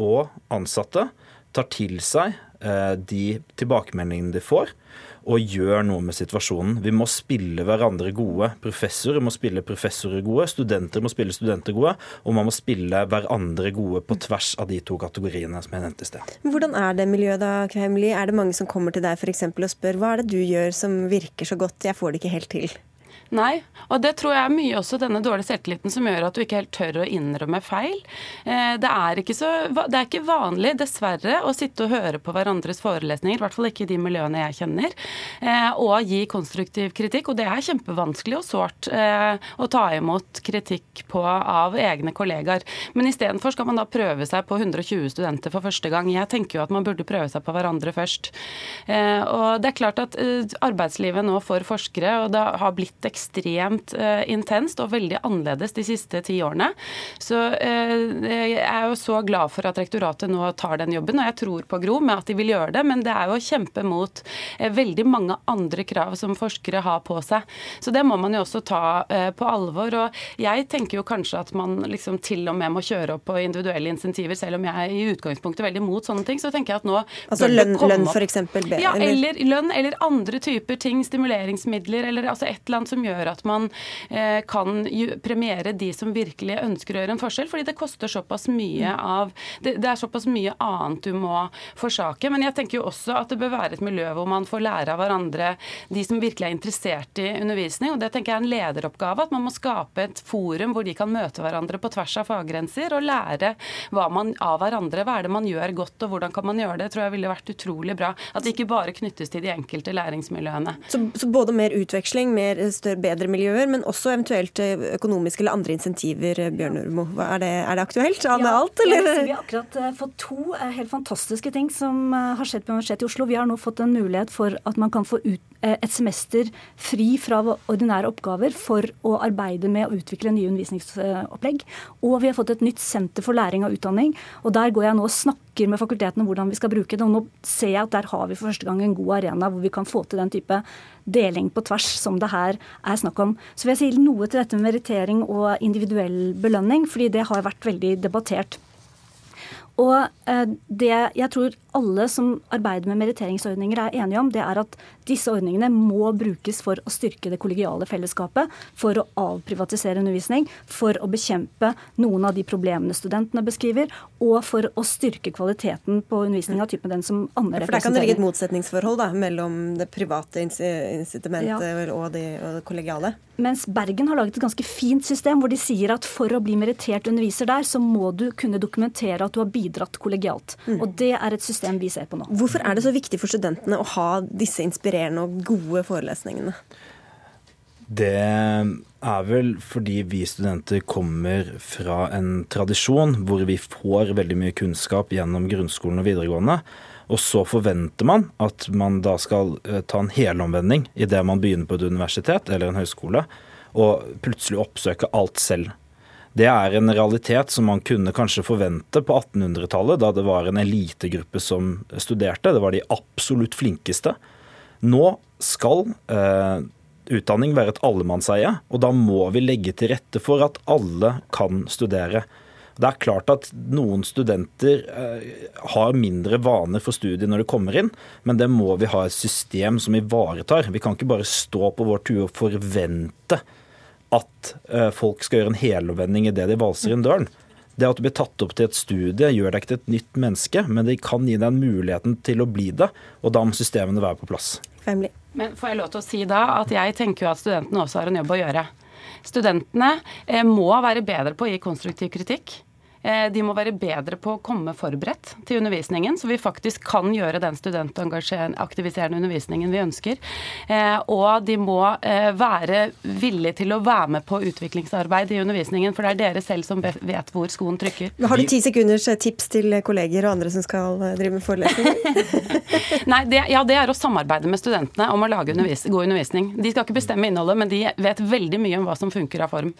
[0.00, 1.10] og ansatte
[1.52, 4.72] tar til seg eh, de tilbakemeldingene de får,
[5.28, 6.78] og gjør noe med situasjonen.
[6.84, 8.52] Vi må spille hverandre gode.
[8.64, 13.72] Professorer må spille professorer gode, studenter må spille studenter gode, og man må spille hverandre
[13.76, 16.36] gode på tvers av de to kategoriene som jeg nevnte i sted.
[16.46, 18.12] Hvordan er det miljøet da, Kremli?
[18.14, 20.72] Er det mange som kommer til deg for og spør hva er det du gjør
[20.74, 22.80] som virker så godt, jeg får det ikke helt til?
[23.30, 26.42] Nei, og det tror jeg er mye også denne dårlige selvtilliten som gjør at du
[26.42, 28.00] ikke helt tør å innrømme feil.
[28.42, 32.34] Eh, det er ikke, så, det er ikke vanlig, dessverre, å sitte og høre på
[32.34, 34.96] hverandres forelesninger, i hvert fall ikke i de miljøene jeg kjenner,
[35.46, 37.30] eh, og gi konstruktiv kritikk.
[37.30, 42.66] Og det er kjempevanskelig og sårt eh, å ta imot kritikk på av egne kollegaer.
[42.98, 46.10] Men istedenfor skal man da prøve seg på 120 studenter for første gang.
[46.10, 48.32] Jeg tenker jo at man burde prøve seg på hverandre først.
[48.90, 50.16] Og det er klart at
[50.64, 55.74] arbeidslivet nå for forskere, og det har blitt ekstremt ekstremt uh, intenst og veldig annerledes
[55.76, 56.70] de siste ti årene.
[57.20, 57.94] Så uh,
[58.24, 61.68] jeg er jo så glad for at rektoratet nå tar den jobben, og jeg tror
[61.68, 62.84] på Gro med at de vil gjøre det.
[62.86, 67.02] Men det er jo å kjempe mot uh, veldig mange andre krav som forskere har
[67.04, 67.44] på seg.
[67.80, 68.80] Så det må man jo også ta
[69.36, 69.94] på alvor.
[70.04, 73.38] Og jeg tenker jo kanskje at man liksom til og med må kjøre opp på
[73.42, 76.40] individuelle insentiver, selv om jeg er i utgangspunktet veldig mot sånne ting.
[76.42, 78.38] Så tenker jeg at nå Altså lønn, lønn f.eks.?
[78.80, 81.02] Ja, eller lønn, eller andre typer ting.
[81.06, 83.68] Stimuleringsmidler, eller altså et eller annet som gjør gjør at man
[84.08, 84.84] eh, kan
[85.22, 87.50] premiere de som virkelig ønsker å gjøre en forskjell.
[87.50, 89.00] Fordi det koster såpass mye mm.
[89.00, 91.46] av det, det, er såpass mye annet du må
[91.78, 92.30] forsake.
[92.32, 94.94] Men jeg tenker jo også at det bør være et miljø hvor man får lære
[94.94, 95.54] av hverandre,
[95.88, 97.94] de som virkelig er interessert i undervisning.
[97.94, 99.26] Og det tenker jeg er en lederoppgave.
[99.26, 102.94] At man må skape et forum hvor de kan møte hverandre på tvers av faggrenser
[102.96, 103.54] og lære
[103.94, 105.04] hva man av hverandre.
[105.06, 106.90] Hva er det man gjør godt, og hvordan kan man gjøre det?
[106.90, 108.12] tror jeg ville vært utrolig bra.
[108.34, 110.76] At det ikke bare knyttes til de enkelte læringsmiljøene.
[110.90, 115.58] Så, så både mer utveksling, mer større bedre miljøer, men også eventuelt eh, økonomiske eller
[115.58, 116.40] andre insentiver.
[116.46, 118.26] Eh, Bjørn Urmo, er det, er det aktuelt?
[118.30, 119.10] Anne ja, alt, eller?
[119.24, 123.10] Vi har akkurat eh, fått to helt fantastiske ting som har skjedd på Universitetet i
[123.10, 123.28] Oslo.
[123.30, 126.48] Vi har nå fått en mulighet for at man kan få ut et semester
[126.80, 131.64] fri fra ordinære oppgaver for å arbeide med å utvikle nye undervisningsopplegg.
[132.06, 134.14] Og vi har fått et nytt senter for læring og utdanning.
[134.44, 137.04] og Der går jeg nå og snakker med fakultetene om hvordan vi skal bruke det.
[137.04, 139.60] og Nå ser jeg at der har vi for første gang en god arena hvor
[139.60, 140.62] vi kan få til den type
[141.04, 143.36] deling på tvers som det her er snakk om.
[143.54, 147.44] Så vil jeg si noe til dette med merittering og individuell belønning, fordi det har
[147.44, 148.60] vært veldig debattert.
[149.80, 149.96] Og
[150.28, 154.76] eh, det jeg tror alle som arbeider med meritteringsordninger er enige om, det er at
[155.08, 160.98] disse ordningene må brukes for å styrke det kollegiale fellesskapet, for å avprivatisere undervisning, for
[161.00, 163.90] å bekjempe noen av de problemene studentene beskriver,
[164.20, 167.66] og for å styrke kvaliteten på undervisninga, typen den som Anne representerer.
[167.66, 171.90] For Der kan det ligge et motsetningsforhold da, mellom det private incitamentet ja.
[171.94, 173.14] og, det, og det kollegiale?
[173.40, 176.58] Mens Bergen har laget et ganske fint system hvor de sier at for å bli
[176.60, 180.58] merittert underviser der, så må du kunne dokumentere at du har bidratt kollegialt.
[180.66, 180.76] Mm.
[180.76, 182.28] Og det er et system vi ser på nå.
[182.30, 186.54] Hvorfor er det så viktig for studentene å ha disse inspirerende og gode forelesningene?
[187.90, 194.54] Det er vel fordi vi studenter kommer fra en tradisjon hvor vi får veldig mye
[194.54, 196.60] kunnskap gjennom grunnskolen og videregående.
[197.10, 201.66] Og så forventer man at man da skal eh, ta en helomvending idet man begynner
[201.66, 203.24] på et universitet eller en høyskole,
[203.74, 205.74] og plutselig oppsøke alt selv.
[206.32, 210.60] Det er en realitet som man kunne kanskje forvente på 1800-tallet, da det var en
[210.62, 212.52] elitegruppe som studerte.
[212.54, 214.14] Det var de absolutt flinkeste.
[214.86, 216.60] Nå skal eh,
[217.10, 221.64] utdanning være et allemannseie, og da må vi legge til rette for at alle kan
[221.72, 222.22] studere.
[222.80, 225.30] Det er klart at noen studenter eh,
[225.74, 227.90] har mindre vaner for studiet når de kommer inn,
[228.22, 230.70] men det må vi ha et system som ivaretar.
[230.70, 233.42] Vi kan ikke bare stå på vår tue og forvente
[234.14, 237.28] at eh, folk skal gjøre en helomvending idet de valser inn døren.
[237.80, 240.18] Det at du blir tatt opp til et studie, gjør deg ikke til et nytt
[240.20, 242.90] menneske, men det kan gi deg muligheten til å bli det,
[243.24, 244.58] og da må systemene være på plass.
[244.84, 245.12] Femlig.
[245.38, 248.00] Men får jeg lov til å si da at jeg tenker jo at studentene også
[248.00, 248.64] har en jobb å gjøre.
[249.30, 249.92] Studentene
[250.26, 252.58] eh, må være bedre på å gi konstruktiv kritikk.
[253.02, 257.14] Eh, de må være bedre på å komme forberedt til undervisningen, så vi faktisk kan
[257.14, 260.20] gjøre den student- og aktiviserende undervisningen vi ønsker.
[260.68, 265.96] Eh, og de må eh, være villige til å være med på utviklingsarbeid i undervisningen,
[265.96, 268.12] for det er dere selv som vet hvor skoen trykker.
[268.28, 272.54] Har du ti sekunders tips til kolleger og andre som skal drive med forelesninger?
[273.10, 276.52] Nei, det, ja, det er å samarbeide med studentene om å lage undervis god undervisning.
[276.60, 279.54] De skal ikke bestemme innholdet, men de vet veldig mye om hva som funker av
[279.54, 279.72] form.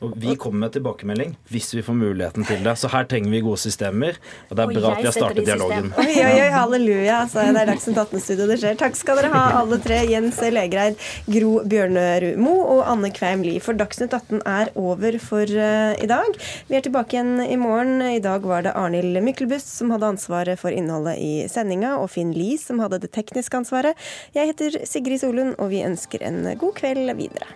[0.00, 2.72] Og vi kommer med tilbakemelding hvis vi får muligheten til det.
[2.80, 4.16] Så her trenger vi gode systemer,
[4.48, 5.90] og det er bra at vi har startet dialogen.
[6.00, 7.18] Oi, oi, oi, halleluja.
[7.24, 8.78] Altså, det er Dagsnytt 18-studio det skjer.
[8.80, 10.00] Takk skal dere ha, alle tre.
[10.10, 10.98] Jens Legreid,
[11.28, 13.60] Gro Bjørnerud Mo og Anne Kveim Lie.
[13.62, 16.40] For Dagsnytt 18 er over for uh, i dag.
[16.70, 18.00] Vi er tilbake igjen i morgen.
[18.08, 22.32] I dag var det Arnhild Myklebust som hadde ansvaret for innholdet i sendinga, og Finn
[22.36, 23.98] Lie som hadde det tekniske ansvaret.
[24.36, 27.50] Jeg heter Sigrid Solund, og vi ønsker en god kveld videre.